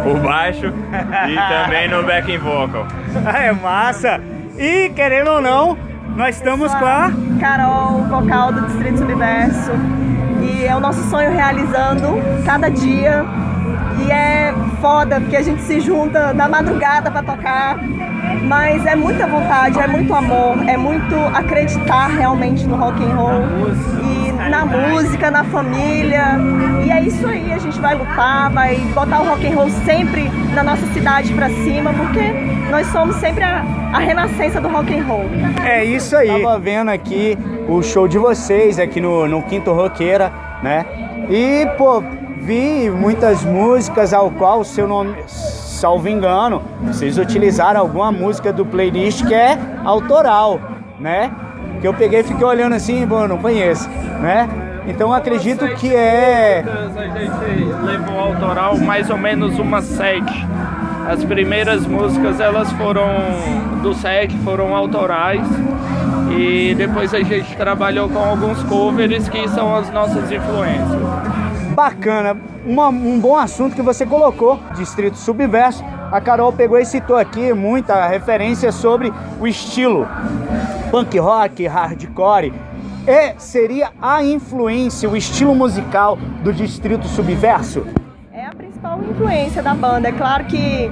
por 0.03 0.19
baixo 0.19 0.67
e 1.27 1.35
também 1.35 1.89
no 1.89 2.03
backing 2.03 2.37
vocal. 2.37 2.85
É 3.33 3.51
massa! 3.51 4.21
E 4.57 4.89
querendo 4.89 5.31
ou 5.31 5.41
não, 5.41 5.75
nós 6.15 6.35
estamos 6.35 6.73
com 6.75 6.85
a 6.85 7.11
Carol, 7.39 8.03
vocal 8.03 8.51
do 8.51 8.61
Distrito 8.67 9.01
Universo. 9.01 9.71
E 10.41 10.65
é 10.65 10.75
o 10.75 10.79
nosso 10.79 11.01
sonho 11.09 11.31
realizando 11.31 12.07
cada 12.45 12.69
dia 12.69 13.25
e 14.05 14.11
é 14.11 14.53
foda, 14.79 15.19
porque 15.19 15.37
a 15.37 15.41
gente 15.41 15.61
se 15.61 15.79
junta 15.79 16.33
na 16.33 16.47
madrugada 16.47 17.11
para 17.11 17.23
tocar. 17.23 17.77
Mas 18.43 18.85
é 18.85 18.95
muita 18.95 19.27
vontade, 19.27 19.79
é 19.79 19.87
muito 19.87 20.13
amor, 20.13 20.57
é 20.67 20.77
muito 20.77 21.15
acreditar 21.33 22.07
realmente 22.07 22.65
no 22.65 22.75
rock 22.75 23.03
and 23.03 23.15
roll. 23.15 23.43
E 24.03 24.31
na 24.49 24.65
música, 24.65 25.29
na 25.29 25.43
família. 25.43 26.37
E 26.85 26.91
é 26.91 27.01
isso 27.01 27.27
aí, 27.27 27.53
a 27.53 27.57
gente 27.57 27.79
vai 27.79 27.95
lutar, 27.95 28.49
vai 28.51 28.77
botar 28.93 29.21
o 29.21 29.25
rock 29.25 29.47
and 29.47 29.55
roll 29.55 29.69
sempre 29.85 30.29
na 30.53 30.63
nossa 30.63 30.85
cidade 30.87 31.33
para 31.33 31.49
cima, 31.49 31.93
porque 31.93 32.21
nós 32.69 32.87
somos 32.87 33.15
sempre 33.17 33.43
a, 33.43 33.63
a 33.93 33.99
renascença 33.99 34.59
do 34.59 34.69
rock 34.69 34.97
and 34.97 35.03
roll. 35.03 35.25
É 35.63 35.83
isso 35.83 36.15
aí. 36.15 36.27
Tava 36.27 36.59
vendo 36.59 36.89
aqui 36.89 37.37
o 37.71 37.81
show 37.81 38.07
de 38.07 38.17
vocês 38.17 38.77
aqui 38.77 38.99
no, 38.99 39.27
no 39.27 39.41
Quinto 39.43 39.71
Roqueira, 39.71 40.31
né? 40.61 40.85
E, 41.29 41.65
pô, 41.77 42.03
vi 42.41 42.89
muitas 42.89 43.45
músicas 43.45 44.13
ao 44.13 44.29
qual 44.31 44.59
o 44.59 44.65
seu 44.65 44.87
nome, 44.87 45.15
salvo 45.27 46.09
engano, 46.09 46.61
vocês 46.83 47.17
utilizaram 47.17 47.79
alguma 47.79 48.11
música 48.11 48.51
do 48.51 48.65
playlist 48.65 49.25
que 49.25 49.33
é 49.33 49.57
autoral, 49.85 50.59
né? 50.99 51.31
Que 51.79 51.87
eu 51.87 51.93
peguei 51.93 52.19
e 52.19 52.23
fiquei 52.23 52.45
olhando 52.45 52.75
assim, 52.75 53.05
bom, 53.05 53.25
não 53.27 53.37
conheço, 53.37 53.89
né? 54.19 54.49
Então 54.85 55.13
acredito 55.13 55.65
que 55.75 55.95
é. 55.95 56.63
A 56.65 57.19
gente 57.19 57.85
levou 57.85 58.19
autoral 58.19 58.77
mais 58.77 59.09
ou 59.09 59.17
menos 59.17 59.57
uma 59.57 59.81
sete. 59.81 60.45
As 61.07 61.23
primeiras 61.23 61.85
músicas 61.85 62.39
elas 62.39 62.71
foram 62.73 63.07
do 63.81 63.93
set, 63.93 64.35
foram 64.39 64.75
autorais. 64.75 65.41
E 66.37 66.75
depois 66.75 67.13
a 67.13 67.21
gente 67.21 67.55
trabalhou 67.55 68.09
com 68.09 68.19
alguns 68.19 68.63
covers 68.63 69.29
que 69.29 69.47
são 69.49 69.75
as 69.75 69.91
nossas 69.91 70.31
influências 70.31 71.41
bacana, 71.71 72.37
uma, 72.65 72.89
um 72.89 73.19
bom 73.19 73.35
assunto 73.35 73.75
que 73.75 73.81
você 73.81 74.05
colocou, 74.05 74.59
Distrito 74.75 75.17
Subverso. 75.17 75.83
A 76.11 76.19
Carol 76.19 76.51
pegou 76.51 76.77
e 76.77 76.85
citou 76.85 77.15
aqui 77.15 77.53
muita 77.53 78.05
referência 78.07 78.71
sobre 78.71 79.11
o 79.39 79.47
estilo 79.47 80.07
punk 80.91 81.17
rock, 81.17 81.65
hardcore. 81.65 82.53
E 83.07 83.33
seria 83.39 83.91
a 83.99 84.23
influência, 84.23 85.09
o 85.09 85.17
estilo 85.17 85.55
musical 85.55 86.17
do 86.43 86.53
Distrito 86.53 87.07
Subverso? 87.07 87.87
É 88.31 88.45
a 88.45 88.51
principal 88.51 88.99
influência 89.01 89.63
da 89.63 89.73
banda. 89.73 90.09
É 90.09 90.11
claro 90.11 90.45
que 90.45 90.91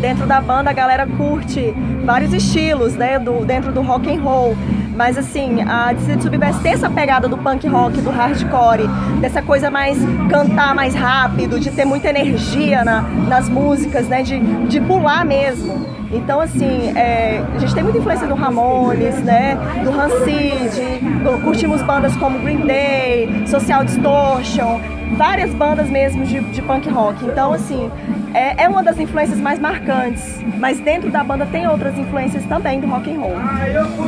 dentro 0.00 0.26
da 0.26 0.40
banda 0.40 0.70
a 0.70 0.72
galera 0.72 1.06
curte 1.06 1.74
vários 2.04 2.32
estilos, 2.32 2.94
né, 2.94 3.18
do, 3.18 3.44
dentro 3.44 3.72
do 3.72 3.82
rock 3.82 4.10
and 4.10 4.20
roll. 4.20 4.56
Mas 4.94 5.18
assim, 5.18 5.60
a 5.62 5.92
Distrito 5.92 6.22
Subverso 6.22 6.60
tem 6.60 6.72
essa 6.72 6.88
pegada 6.88 7.28
do 7.28 7.36
punk 7.36 7.66
rock, 7.66 8.00
do 8.00 8.10
hardcore, 8.10 8.86
dessa 9.20 9.42
coisa 9.42 9.68
mais 9.68 9.98
cantar 10.30 10.72
mais 10.74 10.94
rápido, 10.94 11.58
de 11.58 11.70
ter 11.72 11.84
muita 11.84 12.08
energia 12.08 12.84
na, 12.84 13.02
nas 13.02 13.48
músicas, 13.48 14.06
né? 14.06 14.22
De, 14.22 14.38
de 14.38 14.80
pular 14.80 15.24
mesmo. 15.24 15.84
Então, 16.12 16.40
assim, 16.40 16.96
é, 16.96 17.42
gente 17.74 17.82
tem 17.82 17.82
muita 17.82 17.98
influência 17.98 18.26
do 18.26 18.34
Ramones, 18.34 19.16
né? 19.22 19.56
Do 19.82 19.90
Rancid, 19.90 20.80
curtimos 21.42 21.82
bandas 21.82 22.16
como 22.16 22.38
Green 22.38 22.60
Day, 22.60 23.28
Social 23.46 23.84
Distortion, 23.84 24.80
várias 25.16 25.52
bandas 25.52 25.88
mesmo 25.90 26.24
de, 26.24 26.40
de 26.40 26.62
punk 26.62 26.88
rock. 26.88 27.24
Então, 27.24 27.52
assim, 27.52 27.90
é, 28.32 28.62
é, 28.62 28.68
uma 28.68 28.82
das 28.82 28.98
influências 28.98 29.40
mais 29.40 29.58
marcantes. 29.58 30.40
Mas 30.58 30.78
dentro 30.78 31.10
da 31.10 31.24
banda 31.24 31.46
tem 31.46 31.66
outras 31.66 31.98
influências 31.98 32.44
também 32.44 32.80
do 32.80 32.86
rock 32.86 33.12
and 33.12 33.18
roll. 33.18 33.34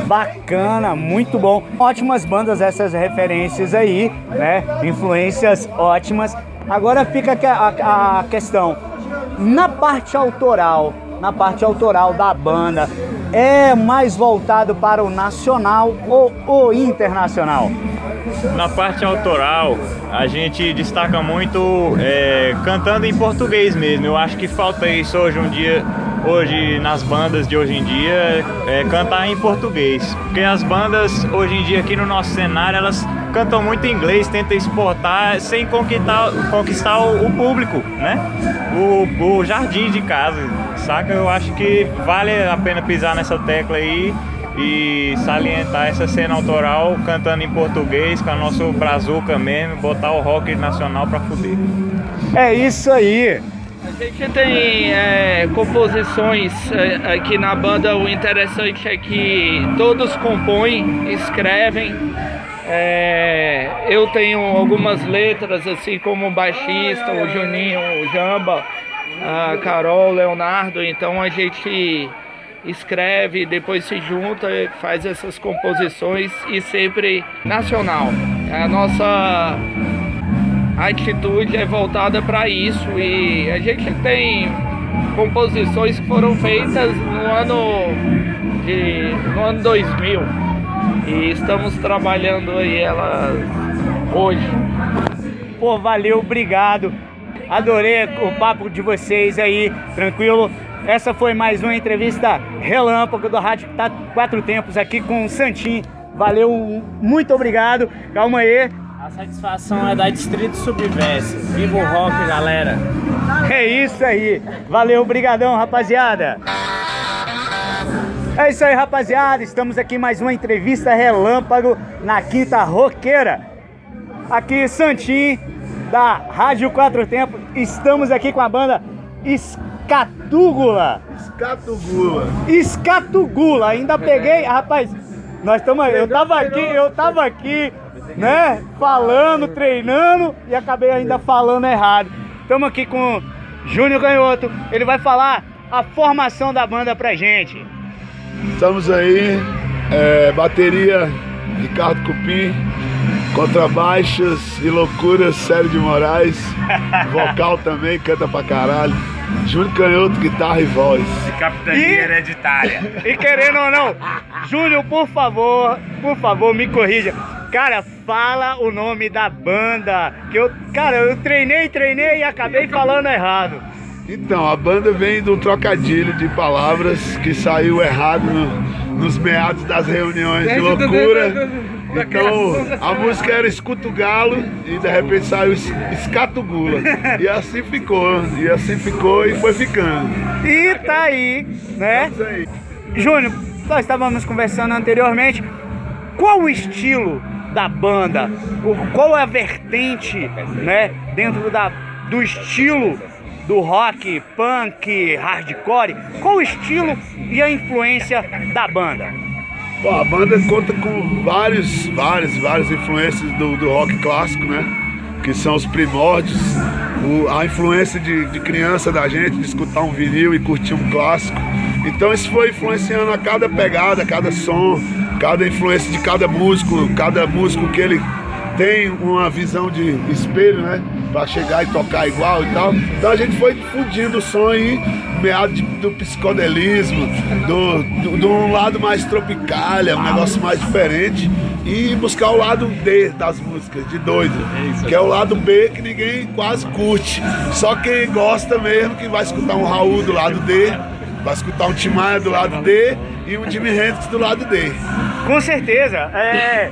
Bacana, 0.06 0.94
muito 0.94 1.38
bom. 1.38 1.62
Ótimas 1.78 2.24
bandas 2.24 2.60
essas 2.60 2.92
referências 2.92 3.74
aí, 3.74 4.12
né? 4.30 4.62
Influências 4.84 5.68
ótimas. 5.76 6.36
Agora 6.68 7.04
fica 7.04 7.32
a, 7.32 7.68
a, 7.68 8.20
a 8.20 8.24
questão. 8.24 8.76
Na 9.38 9.68
parte 9.68 10.16
autoral, 10.16 10.94
na 11.20 11.32
parte 11.32 11.64
autoral 11.64 12.14
da 12.14 12.32
banda, 12.32 12.88
é 13.32 13.74
mais 13.74 14.16
voltado 14.16 14.74
para 14.74 15.02
o 15.02 15.10
nacional 15.10 15.94
ou 16.06 16.32
o 16.46 16.72
internacional? 16.72 17.70
Na 18.54 18.68
parte 18.68 19.04
autoral, 19.04 19.76
a 20.10 20.26
gente 20.26 20.72
destaca 20.72 21.22
muito 21.22 21.96
é, 21.98 22.54
cantando 22.64 23.06
em 23.06 23.14
português 23.14 23.74
mesmo. 23.74 24.06
Eu 24.06 24.16
acho 24.16 24.36
que 24.36 24.48
falta 24.48 24.88
isso 24.88 25.16
hoje 25.16 25.38
um 25.38 25.48
dia, 25.48 25.84
hoje 26.26 26.78
nas 26.80 27.02
bandas 27.02 27.46
de 27.46 27.56
hoje 27.56 27.74
em 27.74 27.84
dia, 27.84 28.44
é, 28.66 28.84
cantar 28.90 29.28
em 29.28 29.36
português. 29.36 30.14
Porque 30.24 30.40
as 30.40 30.62
bandas 30.62 31.24
hoje 31.32 31.54
em 31.54 31.64
dia 31.64 31.80
aqui 31.80 31.96
no 31.96 32.06
nosso 32.06 32.30
cenário, 32.30 32.78
elas 32.78 33.06
cantam 33.36 33.62
muito 33.62 33.86
em 33.86 33.92
inglês, 33.92 34.26
tentam 34.28 34.56
exportar 34.56 35.38
sem 35.42 35.66
conquistar, 35.66 36.30
conquistar 36.50 36.98
o, 37.00 37.26
o 37.26 37.30
público, 37.30 37.76
né? 37.98 38.18
O, 38.74 39.36
o 39.36 39.44
jardim 39.44 39.90
de 39.90 40.00
casa, 40.00 40.40
saca? 40.78 41.12
Eu 41.12 41.28
acho 41.28 41.52
que 41.52 41.86
vale 42.06 42.32
a 42.32 42.56
pena 42.56 42.80
pisar 42.80 43.14
nessa 43.14 43.38
tecla 43.38 43.76
aí 43.76 44.14
e 44.56 45.14
salientar 45.18 45.88
essa 45.88 46.08
cena 46.08 46.34
autoral 46.34 46.96
cantando 47.04 47.44
em 47.44 47.50
português 47.50 48.22
com 48.22 48.30
a 48.30 48.36
nossa 48.36 48.64
brazuca 48.72 49.38
mesmo, 49.38 49.76
botar 49.82 50.12
o 50.12 50.22
rock 50.22 50.54
nacional 50.54 51.06
pra 51.06 51.20
fuder. 51.20 51.58
É 52.34 52.54
isso 52.54 52.90
aí. 52.90 53.38
A 53.84 54.02
gente 54.02 54.30
tem 54.30 54.94
é, 54.94 55.46
composições 55.54 56.54
é, 56.72 57.12
aqui 57.12 57.36
na 57.36 57.54
banda, 57.54 57.94
o 57.98 58.08
interessante 58.08 58.88
é 58.88 58.96
que 58.96 59.60
todos 59.76 60.16
compõem, 60.16 61.12
escrevem. 61.12 61.94
É, 62.68 63.86
eu 63.88 64.08
tenho 64.08 64.40
algumas 64.40 65.04
letras, 65.04 65.66
assim 65.66 65.98
como 65.98 66.26
o 66.26 66.30
baixista, 66.30 67.12
o 67.12 67.28
Juninho, 67.28 67.78
o 67.78 68.08
Jamba, 68.08 68.64
a 69.22 69.56
Carol, 69.58 70.10
o 70.10 70.14
Leonardo, 70.14 70.82
então 70.82 71.22
a 71.22 71.28
gente 71.28 72.10
escreve, 72.64 73.46
depois 73.46 73.84
se 73.84 74.00
junta, 74.00 74.48
faz 74.80 75.06
essas 75.06 75.38
composições 75.38 76.32
e 76.48 76.60
sempre 76.60 77.24
nacional. 77.44 78.08
A 78.52 78.66
nossa 78.66 79.56
atitude 80.76 81.56
é 81.56 81.64
voltada 81.64 82.20
para 82.20 82.48
isso 82.48 82.98
e 82.98 83.48
a 83.50 83.58
gente 83.58 83.94
tem 84.02 84.50
composições 85.14 86.00
que 86.00 86.06
foram 86.06 86.34
feitas 86.36 86.94
no 86.96 87.32
ano 87.32 88.64
de 88.64 89.14
no 89.34 89.44
ano 89.44 89.62
2000 89.62 90.45
e 91.06 91.30
estamos 91.30 91.74
trabalhando 91.78 92.58
aí 92.58 92.78
elas 92.78 93.36
hoje. 94.12 94.46
Pô, 95.58 95.78
valeu, 95.78 96.18
obrigado. 96.18 96.92
Adorei 97.48 98.04
o 98.04 98.32
papo 98.38 98.68
de 98.68 98.82
vocês 98.82 99.38
aí, 99.38 99.72
tranquilo. 99.94 100.50
Essa 100.86 101.14
foi 101.14 101.32
mais 101.34 101.62
uma 101.62 101.74
entrevista 101.74 102.40
relâmpago 102.60 103.28
do 103.28 103.38
Rádio 103.38 103.68
tá 103.76 103.90
Quatro 104.14 104.42
Tempos 104.42 104.76
aqui 104.76 105.00
com 105.00 105.24
o 105.24 105.28
Santim. 105.28 105.82
Valeu, 106.14 106.82
muito 107.00 107.32
obrigado. 107.34 107.88
Calma 108.12 108.40
aí. 108.40 108.70
A 109.00 109.10
satisfação 109.10 109.88
é 109.88 109.94
da 109.94 110.10
Distrito 110.10 110.56
Subverso. 110.56 111.36
Viva 111.54 111.76
o 111.76 111.84
rock, 111.84 112.26
galera. 112.26 112.76
É 113.50 113.64
isso 113.64 114.04
aí. 114.04 114.42
Valeu, 114.68 115.04
brigadão, 115.04 115.56
rapaziada. 115.56 116.38
É 118.38 118.50
isso 118.50 118.62
aí, 118.62 118.74
rapaziada. 118.74 119.42
Estamos 119.42 119.78
aqui 119.78 119.96
mais 119.96 120.20
uma 120.20 120.30
entrevista 120.30 120.92
relâmpago 120.94 121.78
na 122.04 122.20
Quinta 122.20 122.62
Roqueira. 122.64 123.40
Aqui, 124.30 124.68
Santim, 124.68 125.38
da 125.90 126.16
Rádio 126.18 126.70
Quatro 126.70 127.06
Tempos. 127.06 127.40
Estamos 127.54 128.10
aqui 128.10 128.34
com 128.34 128.42
a 128.42 128.48
banda 128.48 128.82
Escatúgula. 129.24 131.00
Escatugula. 131.16 132.26
Escatugula. 132.46 133.68
Ainda 133.70 133.98
peguei, 133.98 134.42
rapaz. 134.42 134.94
Nós 135.42 135.62
estamos, 135.62 135.88
eu 135.88 136.06
tava 136.06 136.38
aqui, 136.38 136.60
eu 136.60 136.90
tava 136.90 137.24
aqui, 137.24 137.72
né, 138.18 138.62
falando, 138.78 139.48
treinando 139.48 140.34
e 140.46 140.54
acabei 140.54 140.90
ainda 140.90 141.18
falando 141.18 141.66
errado. 141.66 142.10
Estamos 142.42 142.68
aqui 142.68 142.84
com 142.84 143.22
Júnior 143.64 144.02
Canhoto. 144.02 144.52
Ele 144.70 144.84
vai 144.84 144.98
falar 144.98 145.42
a 145.72 145.82
formação 145.82 146.52
da 146.52 146.66
banda 146.66 146.94
pra 146.94 147.14
gente. 147.14 147.75
Estamos 148.52 148.90
aí, 148.90 149.38
é, 149.92 150.32
bateria 150.32 151.10
Ricardo 151.60 152.02
Cupim, 152.04 152.54
contrabaixos 153.34 154.58
e 154.62 154.70
loucuras 154.70 155.36
Sério 155.36 155.68
de 155.68 155.78
Moraes, 155.78 156.38
vocal 157.12 157.58
também, 157.58 157.98
canta 157.98 158.26
pra 158.26 158.42
caralho. 158.42 158.94
Júnior 159.46 159.74
Canhoto, 159.74 160.20
guitarra 160.20 160.60
e 160.60 160.64
voz. 160.64 161.02
Capitania 161.38 162.02
hereditária. 162.02 162.80
E 163.04 163.16
querendo 163.16 163.58
ou 163.58 163.70
não, 163.70 163.96
Júnior, 164.48 164.84
por 164.84 165.06
favor, 165.08 165.78
por 166.00 166.16
favor, 166.16 166.54
me 166.54 166.66
corrija. 166.68 167.12
Cara, 167.52 167.82
fala 168.04 168.56
o 168.56 168.70
nome 168.70 169.08
da 169.08 169.28
banda. 169.28 170.12
Que 170.30 170.38
eu, 170.38 170.50
cara, 170.74 170.96
eu 170.96 171.16
treinei, 171.18 171.68
treinei 171.68 172.18
e 172.18 172.22
acabei 172.22 172.68
falando 172.68 173.06
errado. 173.06 173.62
Então, 174.08 174.46
a 174.48 174.56
banda 174.56 174.92
vem 174.92 175.20
de 175.22 175.30
um 175.30 175.38
trocadilho 175.38 176.12
de 176.14 176.28
palavras 176.28 177.16
que 177.18 177.34
saiu 177.34 177.82
errado 177.82 178.22
no- 178.24 178.96
nos 179.00 179.18
meados 179.18 179.64
das 179.64 179.86
reuniões 179.86 180.48
de 180.48 180.60
loucura. 180.60 181.50
Então, 181.94 182.54
a 182.80 182.94
música 182.94 183.32
era 183.32 183.46
Escuta 183.46 183.88
o 183.88 183.92
Galo 183.92 184.42
e 184.66 184.78
de 184.78 184.88
repente 184.88 185.26
saiu 185.26 185.52
Es- 185.52 185.72
Escato 185.92 186.42
Gula. 186.42 186.80
E 187.20 187.28
assim 187.28 187.62
ficou, 187.64 188.22
e 188.38 188.48
assim 188.48 188.76
ficou 188.78 189.26
e 189.26 189.34
foi 189.34 189.52
ficando. 189.52 190.08
E 190.46 190.74
tá 190.84 191.02
aí, 191.04 191.46
né? 191.76 192.10
Júnior, 192.94 193.32
nós 193.66 193.80
estávamos 193.80 194.24
conversando 194.24 194.72
anteriormente. 194.74 195.42
Qual 196.16 196.42
o 196.42 196.48
estilo 196.48 197.20
da 197.52 197.68
banda? 197.68 198.30
Qual 198.92 199.16
é 199.16 199.22
a 199.22 199.26
vertente, 199.26 200.30
né? 200.62 200.90
Dentro 201.14 201.50
da, 201.50 201.70
do 202.10 202.22
estilo 202.22 202.98
do 203.46 203.60
rock, 203.60 204.22
punk, 204.36 205.16
hardcore? 205.16 205.94
Qual 206.20 206.36
o 206.36 206.42
estilo 206.42 206.96
e 207.30 207.40
a 207.40 207.50
influência 207.50 208.24
da 208.52 208.66
banda? 208.68 209.12
Bom, 209.82 210.00
a 210.00 210.04
banda 210.04 210.38
conta 210.48 210.72
com 210.72 211.22
vários, 211.22 211.86
vários, 211.88 212.36
várias 212.38 212.70
influências 212.70 213.30
do, 213.32 213.56
do 213.56 213.68
rock 213.68 213.96
clássico, 213.98 214.44
né? 214.44 214.64
Que 215.22 215.34
são 215.34 215.54
os 215.54 215.66
primórdios, 215.66 216.40
o- 217.04 217.28
a 217.28 217.44
influência 217.44 218.00
de, 218.00 218.24
de 218.26 218.40
criança 218.40 218.90
da 218.90 219.06
gente, 219.08 219.36
de 219.36 219.44
escutar 219.44 219.82
um 219.82 219.90
vinil 219.92 220.34
e 220.34 220.38
curtir 220.38 220.74
um 220.74 220.90
clássico. 220.90 221.38
Então 221.86 222.12
isso 222.12 222.30
foi 222.30 222.50
influenciando 222.50 223.12
a 223.12 223.18
cada 223.18 223.48
pegada, 223.48 224.04
cada 224.04 224.32
som, 224.32 224.80
cada 225.20 225.46
influência 225.46 225.90
de 225.92 225.98
cada 225.98 226.26
músico, 226.26 226.88
cada 226.94 227.26
músico 227.26 227.68
que 227.68 227.80
ele 227.80 228.00
tem 228.56 228.88
uma 228.90 229.28
visão 229.30 229.70
de 229.70 229.98
espelho, 230.10 230.62
né? 230.62 230.82
Pra 231.12 231.26
chegar 231.26 231.62
e 231.64 231.66
tocar 231.66 232.06
igual 232.08 232.42
e 232.42 232.46
tal. 232.52 232.74
Então 232.74 233.10
a 233.10 233.16
gente 233.16 233.36
foi 233.36 233.54
difundindo 233.54 234.18
o 234.18 234.22
som 234.22 234.48
aí, 234.48 234.80
meado 235.22 235.52
de- 235.52 235.62
do 235.62 235.90
psicodelismo, 235.92 237.06
do, 237.46 237.82
do, 238.10 238.18
de 238.18 238.26
um 238.26 238.52
lado 238.52 238.78
mais 238.80 239.04
tropical, 239.04 239.80
um 239.96 240.02
negócio 240.02 240.40
mais 240.42 240.58
diferente. 240.60 241.30
E 241.64 241.96
buscar 241.96 242.30
o 242.30 242.36
lado 242.36 242.66
D 242.84 243.08
das 243.10 243.40
músicas, 243.40 243.88
de 243.90 243.98
doido. 243.98 244.32
Que 244.86 244.94
é 244.94 245.00
o 245.00 245.06
lado 245.06 245.34
B 245.34 245.70
que 245.74 245.82
ninguém 245.82 246.26
quase 246.28 246.64
curte. 246.66 247.20
Só 247.52 247.74
quem 247.74 248.06
gosta 248.12 248.56
mesmo 248.56 248.94
que 248.94 249.08
vai 249.08 249.24
escutar 249.24 249.56
um 249.56 249.64
Raul 249.64 250.00
do 250.04 250.12
lado 250.12 250.38
D, 250.40 250.72
vai 251.24 251.34
escutar 251.34 251.66
um 251.66 251.72
Tim 251.74 251.88
Maia 251.88 252.20
do 252.20 252.30
lado 252.30 252.62
D 252.62 252.96
e 253.26 253.36
um 253.36 253.50
Jimi 253.50 253.70
Hendrix 253.70 254.06
do 254.06 254.16
lado 254.18 254.44
D. 254.44 254.70
Com 255.26 255.40
certeza. 255.40 255.96
É, 256.14 256.70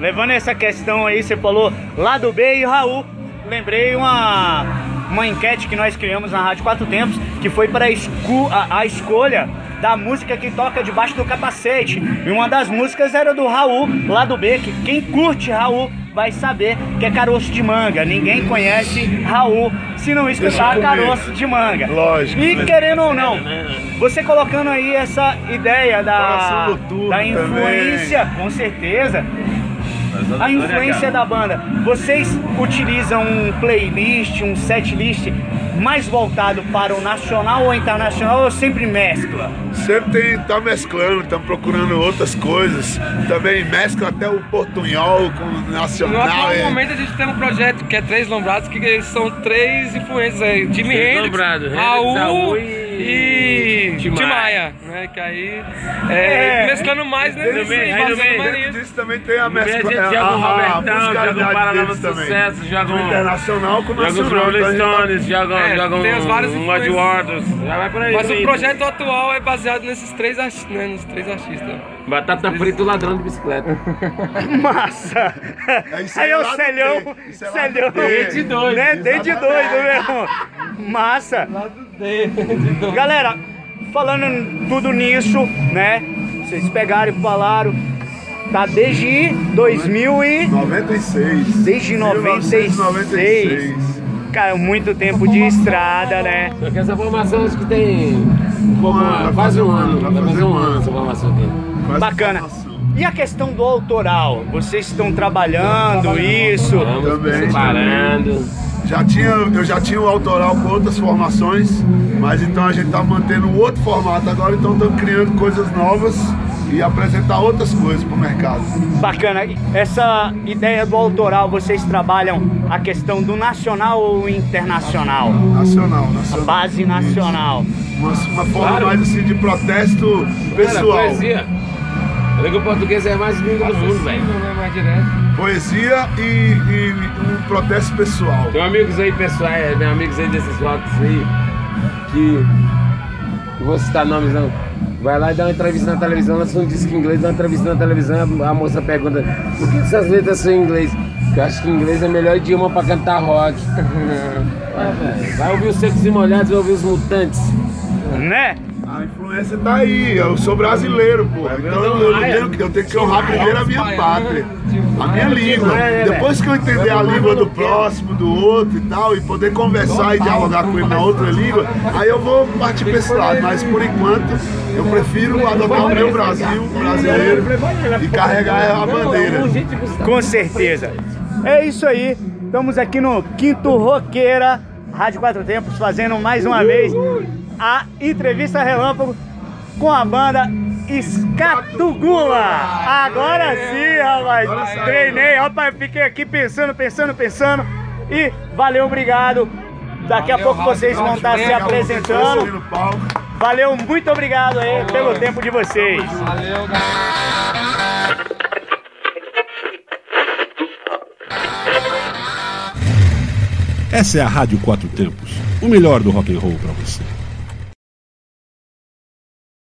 levando 0.00 0.30
essa 0.30 0.54
questão 0.54 1.06
aí, 1.06 1.22
você 1.22 1.36
falou 1.36 1.72
lado 1.96 2.32
B 2.32 2.56
e 2.60 2.64
Raul. 2.64 3.04
Lembrei 3.48 3.94
uma, 3.94 4.64
uma 5.10 5.26
enquete 5.26 5.68
que 5.68 5.76
nós 5.76 5.96
criamos 5.96 6.32
na 6.32 6.40
Rádio 6.40 6.62
Quatro 6.64 6.86
Tempos, 6.86 7.18
que 7.42 7.50
foi 7.50 7.68
para 7.68 7.84
a, 7.86 7.90
escu- 7.90 8.48
a- 8.50 8.78
a 8.78 8.86
escolha 8.86 9.48
da 9.82 9.96
música 9.98 10.34
que 10.36 10.50
toca 10.50 10.82
debaixo 10.82 11.14
do 11.14 11.24
capacete. 11.26 12.02
E 12.26 12.30
uma 12.30 12.48
das 12.48 12.70
músicas 12.70 13.14
era 13.14 13.34
do 13.34 13.46
Raul, 13.46 13.86
lado 14.08 14.36
B, 14.38 14.58
que 14.60 14.72
quem 14.84 15.02
curte 15.02 15.50
Raul 15.50 15.92
vai 16.14 16.30
saber 16.32 16.78
que 16.98 17.04
é 17.04 17.10
caroço 17.10 17.50
de 17.52 17.62
manga. 17.62 18.02
Ninguém 18.04 18.46
conhece 18.46 19.04
Raul 19.24 19.70
se 19.98 20.14
não 20.14 20.30
escutar 20.30 20.76
caroço 20.80 21.32
de 21.32 21.46
manga. 21.46 21.86
Lógico. 21.86 22.40
E 22.40 22.64
querendo 22.64 23.02
ou 23.02 23.12
não, 23.12 23.36
você 23.98 24.22
colocando 24.22 24.70
aí 24.70 24.94
essa 24.94 25.36
ideia 25.50 26.02
da, 26.02 26.66
da 27.10 27.24
influência, 27.26 28.26
com 28.38 28.48
certeza. 28.48 29.26
A 30.40 30.50
influência 30.50 31.10
da 31.10 31.24
banda. 31.24 31.60
Vocês 31.84 32.28
utilizam 32.58 33.22
um 33.22 33.52
playlist, 33.60 34.40
um 34.42 34.54
set 34.56 34.94
list 34.94 35.28
mais 35.76 36.06
voltado 36.06 36.62
para 36.72 36.94
o 36.94 37.00
nacional 37.00 37.64
ou 37.64 37.74
internacional 37.74 38.44
ou 38.44 38.50
sempre 38.50 38.86
mescla? 38.86 39.50
Sempre 39.72 40.22
tem, 40.22 40.38
tá 40.40 40.60
mesclando, 40.60 41.22
estamos 41.22 41.46
procurando 41.46 41.98
outras 42.00 42.34
coisas. 42.34 42.98
Também 43.28 43.64
mescla 43.64 44.08
até 44.08 44.28
o 44.28 44.40
portunhol 44.44 45.30
com 45.32 45.44
o 45.44 45.60
No 45.62 45.70
nacional. 45.72 46.22
atual 46.22 46.52
é. 46.52 46.62
momento 46.62 46.92
a 46.92 46.96
gente 46.96 47.12
tem 47.16 47.26
um 47.26 47.34
projeto 47.34 47.84
que 47.84 47.96
é 47.96 48.02
Três 48.02 48.28
Lombrados, 48.28 48.68
que 48.68 49.02
são 49.02 49.30
três 49.42 49.94
influências 49.94 50.42
aí. 50.42 50.64
Lombrados, 51.20 51.66
Hendrix, 51.66 51.84
Raul 51.84 52.14
Raul 52.14 52.56
e 52.56 52.83
Tim 52.96 54.10
Tim 54.14 54.24
Maia. 54.26 54.74
Né? 54.82 55.08
Que 55.12 55.20
aí 55.20 55.64
é, 56.10 56.66
mesclando 56.66 57.04
mais 57.04 57.34
dentro 57.34 57.52
mais 58.38 58.52
nisso. 58.56 58.70
disso 58.72 58.94
também 58.94 59.20
tem 59.20 59.38
a 59.38 59.44
a 59.46 59.50
mescla. 59.50 59.90
gente 59.90 59.98
a- 59.98 60.04
joga 60.12 60.36
um 60.36 60.44
a- 60.44 60.48
a 61.68 61.72
deles 61.72 62.00
também. 62.00 62.24
Sucesso, 62.24 62.64
joga 62.66 62.84
Do 62.84 62.94
um- 62.94 63.06
internacional 63.06 63.82
com 63.82 63.92
o 63.92 63.96
joga 63.96 64.06
os. 64.08 64.32
Rolling 64.32 64.58
então 64.74 64.88
a 64.90 64.92
tá- 64.92 64.96
Stones, 64.98 65.24
joga, 65.26 65.54
É, 65.60 65.76
joga 65.76 66.00
tem 66.02 66.12
as 66.12 66.24
várias 66.24 66.52
um. 66.52 66.58
Muddy 66.64 66.90
Waters, 66.90 67.44
já 67.66 67.76
vai 67.76 67.90
por 67.90 68.02
aí. 68.02 68.14
Mas 68.14 68.30
o 68.30 68.32
aí. 68.32 68.42
projeto 68.42 68.82
atual 68.82 69.34
é 69.34 69.40
baseado 69.40 69.82
nesses 69.82 70.10
três, 70.12 70.36
né, 70.36 70.86
nos 70.86 71.04
três 71.04 71.28
artistas. 71.28 71.74
Batata 72.06 72.52
frita 72.52 72.82
e 72.82 72.84
ladrão 72.84 73.16
de 73.16 73.22
bicicleta. 73.22 73.76
Massa! 74.60 75.34
isso 76.04 76.18
aí 76.20 76.24
aí 76.26 76.30
é 76.30 76.34
é 76.34 76.38
o 76.38 76.44
Celhão, 76.44 77.16
é 77.28 77.32
Celhão. 77.32 77.90
D. 77.90 78.06
Desde 78.06 78.42
doido, 78.42 78.76
Né? 78.76 78.96
Desde 78.96 79.30
exatamente. 79.30 79.68
doido 79.70 79.84
mesmo. 79.84 80.90
Massa! 80.90 81.48
Galera, 82.94 83.36
falando 83.92 84.68
tudo 84.68 84.92
nisso, 84.92 85.40
né? 85.72 86.02
Vocês 86.44 86.68
pegaram 86.68 87.12
e 87.12 87.20
falaram. 87.20 87.74
Tá 88.52 88.66
desde 88.66 89.30
2000 89.54 90.24
e... 90.24 90.46
96. 90.46 91.54
Desde 91.64 91.96
96. 91.96 92.76
1996. 92.76 93.94
Cara, 94.32 94.56
muito 94.56 94.94
tempo 94.94 95.26
de 95.26 95.38
estrada, 95.46 96.22
né? 96.22 96.52
Só 96.60 96.70
que 96.70 96.78
essa 96.78 96.96
formação 96.96 97.44
acho 97.44 97.56
que 97.56 97.66
tem 97.66 98.14
um 98.14 98.78
pouco, 98.80 98.98
quase 99.34 99.60
um 99.60 99.70
ano. 99.70 100.00
Vai 100.00 100.24
fazer 100.24 100.44
um 100.44 100.54
ano 100.54 100.80
essa 100.80 100.90
formação 100.90 101.32
aqui. 101.32 101.98
Bacana. 101.98 102.42
E 102.96 103.04
a 103.04 103.10
questão 103.10 103.52
do 103.52 103.62
autoral? 103.62 104.44
Vocês 104.52 104.86
estão 104.86 105.12
trabalhando 105.12 106.18
isso? 106.18 106.78
Também. 106.78 107.50
Parando. 107.50 108.44
Já 108.86 109.02
tinha, 109.02 109.28
eu 109.28 109.64
já 109.64 109.80
tinha 109.80 110.00
o 110.00 110.06
autoral 110.06 110.54
com 110.56 110.68
outras 110.68 110.98
formações, 110.98 111.82
mas 112.20 112.42
então 112.42 112.64
a 112.66 112.72
gente 112.72 112.90
tá 112.90 113.02
mantendo 113.02 113.46
um 113.48 113.56
outro 113.58 113.82
formato 113.82 114.28
agora, 114.28 114.54
então 114.54 114.74
estamos 114.74 115.00
criando 115.00 115.32
coisas 115.38 115.70
novas 115.72 116.14
e 116.70 116.82
apresentar 116.82 117.38
outras 117.40 117.72
coisas 117.72 118.04
pro 118.04 118.16
mercado. 118.16 118.62
Bacana. 119.00 119.40
Essa 119.72 120.32
ideia 120.44 120.84
do 120.84 120.96
autoral, 120.96 121.48
vocês 121.48 121.82
trabalham 121.84 122.42
a 122.68 122.78
questão 122.78 123.22
do 123.22 123.36
nacional 123.36 124.00
ou 124.02 124.28
internacional? 124.28 125.32
Nacional, 125.32 126.10
nacional. 126.12 126.42
A 126.42 126.44
base 126.44 126.84
nacional. 126.84 127.64
Uma, 127.98 128.08
uma 128.10 128.44
forma 128.46 128.68
Claro. 128.68 128.86
mais 128.86 129.00
assim 129.02 129.22
de 129.22 129.34
protesto 129.34 130.26
pessoal. 130.56 130.86
Cara, 130.96 131.08
poesia. 131.08 131.46
Olha 132.38 132.50
que 132.50 132.56
o 132.56 132.62
português 132.62 133.06
é 133.06 133.14
mais 133.16 133.38
língua 133.40 133.68
do 133.68 133.78
mundo, 133.78 134.04
velho. 134.04 135.23
Poesia 135.36 136.08
e, 136.18 136.52
e 136.52 136.92
um 136.92 137.42
protesto 137.48 137.96
pessoal. 137.96 138.50
Tem 138.52 138.62
amigos 138.62 138.98
aí, 138.98 139.12
pessoais, 139.12 139.76
tem 139.78 139.86
amigos 139.86 140.18
aí 140.18 140.28
desses 140.28 140.56
votos 140.58 140.92
aí, 141.00 141.26
que. 142.12 142.46
Não 143.60 143.66
vou 143.66 143.78
citar 143.78 144.06
nomes 144.06 144.32
não. 144.32 144.50
Vai 145.02 145.18
lá 145.18 145.32
e 145.32 145.34
dá 145.34 145.44
uma 145.44 145.50
entrevista 145.50 145.94
na 145.94 146.00
televisão, 146.00 146.38
lança 146.38 146.58
um 146.58 146.66
disco 146.66 146.92
em 146.94 146.98
inglês, 146.98 147.20
dá 147.20 147.28
uma 147.28 147.34
entrevista 147.34 147.74
na 147.74 147.78
televisão, 147.78 148.42
a 148.42 148.48
a 148.48 148.54
moça 148.54 148.80
pergunta, 148.80 149.22
por 149.58 149.70
que 149.70 149.78
essas 149.78 150.08
letras 150.08 150.38
são 150.38 150.52
em 150.52 150.62
inglês? 150.62 150.90
Porque 151.24 151.40
eu 151.40 151.44
acho 151.44 151.62
que 151.62 151.68
inglês 151.68 152.02
é 152.02 152.06
o 152.06 152.10
melhor 152.10 152.36
idioma 152.36 152.70
pra 152.70 152.84
cantar 152.84 153.18
rock. 153.18 153.58
Velho. 153.60 155.34
vai 155.36 155.50
ouvir 155.52 155.68
os 155.68 155.76
secos 155.76 156.06
e 156.06 156.10
molhados, 156.10 156.48
vai 156.48 156.58
ouvir 156.58 156.72
os 156.72 156.82
mutantes. 156.82 157.40
Né? 158.18 158.56
Influência 159.34 159.58
tá 159.58 159.74
aí, 159.74 160.16
eu 160.16 160.36
sou 160.36 160.54
brasileiro, 160.54 161.26
pô. 161.26 161.48
Então 161.58 161.84
eu, 161.84 162.12
eu, 162.12 162.20
tenho, 162.20 162.50
que- 162.50 162.62
eu 162.62 162.70
tenho 162.70 162.86
que 162.86 162.96
honrar 162.98 163.26
primeiro 163.26 163.58
a 163.58 163.64
minha 163.64 163.96
pátria, 163.96 164.46
a 165.00 165.06
minha 165.08 165.28
língua. 165.28 165.70
Depois 166.04 166.40
que 166.40 166.46
eu 166.48 166.54
entender 166.54 166.90
a 166.90 167.02
língua 167.02 167.34
do 167.34 167.46
próximo, 167.48 168.14
do 168.14 168.32
outro 168.32 168.76
e 168.78 168.80
tal, 168.82 169.16
e 169.16 169.20
poder 169.22 169.52
conversar 169.52 170.14
e 170.14 170.20
dialogar 170.20 170.62
com 170.62 170.78
ele 170.78 170.86
na 170.86 171.00
outra 171.00 171.30
língua, 171.32 171.66
aí 171.98 172.08
eu 172.08 172.20
vou 172.20 172.46
partir 172.60 172.84
pra 172.84 172.94
esse 172.98 173.12
lado. 173.12 173.42
Mas 173.42 173.62
por 173.64 173.82
enquanto, 173.82 174.38
eu 174.76 174.84
prefiro 174.84 175.46
adotar 175.48 175.86
o 175.86 175.88
meu 175.88 176.12
Brasil 176.12 176.62
brasileiro 176.78 177.44
e 178.04 178.08
carregar 178.08 178.82
a 178.82 178.86
bandeira. 178.86 179.42
Com 180.04 180.22
certeza. 180.22 180.92
É 181.44 181.66
isso 181.66 181.84
aí. 181.86 182.16
Estamos 182.44 182.78
aqui 182.78 183.00
no 183.00 183.20
Quinto 183.36 183.76
Roqueira, 183.76 184.60
Rádio 184.92 185.18
Quatro 185.18 185.42
Tempos, 185.42 185.76
fazendo 185.76 186.16
mais 186.20 186.46
uma 186.46 186.62
vez 186.62 186.92
a 187.58 187.86
entrevista 188.00 188.62
relâmpago 188.62 189.16
com 189.78 189.90
a 189.90 190.04
banda 190.04 190.48
Escatugula. 190.88 192.44
Agora 192.44 193.54
sim, 193.54 194.02
rapaz. 194.02 194.84
Treinei, 194.84 195.36
rapaz, 195.36 195.74
fiquei 195.78 196.02
aqui 196.02 196.26
pensando, 196.26 196.74
pensando, 196.74 197.14
pensando. 197.14 197.64
E 198.10 198.32
valeu, 198.54 198.84
obrigado. 198.84 199.48
Daqui 200.06 200.32
a 200.32 200.38
pouco 200.38 200.62
vocês 200.62 200.96
vão 200.96 201.14
estar 201.14 201.38
se 201.38 201.52
apresentando. 201.52 202.62
Valeu, 203.38 203.76
muito 203.76 204.10
obrigado 204.10 204.58
aí 204.58 204.84
pelo 204.92 205.14
tempo 205.18 205.40
de 205.40 205.50
vocês. 205.50 206.02
Valeu, 206.04 206.68
Essa 213.90 214.18
é 214.18 214.22
a 214.22 214.28
Rádio 214.28 214.58
Quatro 214.58 214.88
Tempos, 214.88 215.30
o 215.62 215.68
melhor 215.68 216.02
do 216.02 216.10
rock 216.10 216.34
and 216.34 216.40
roll 216.40 216.58
pra 216.58 216.72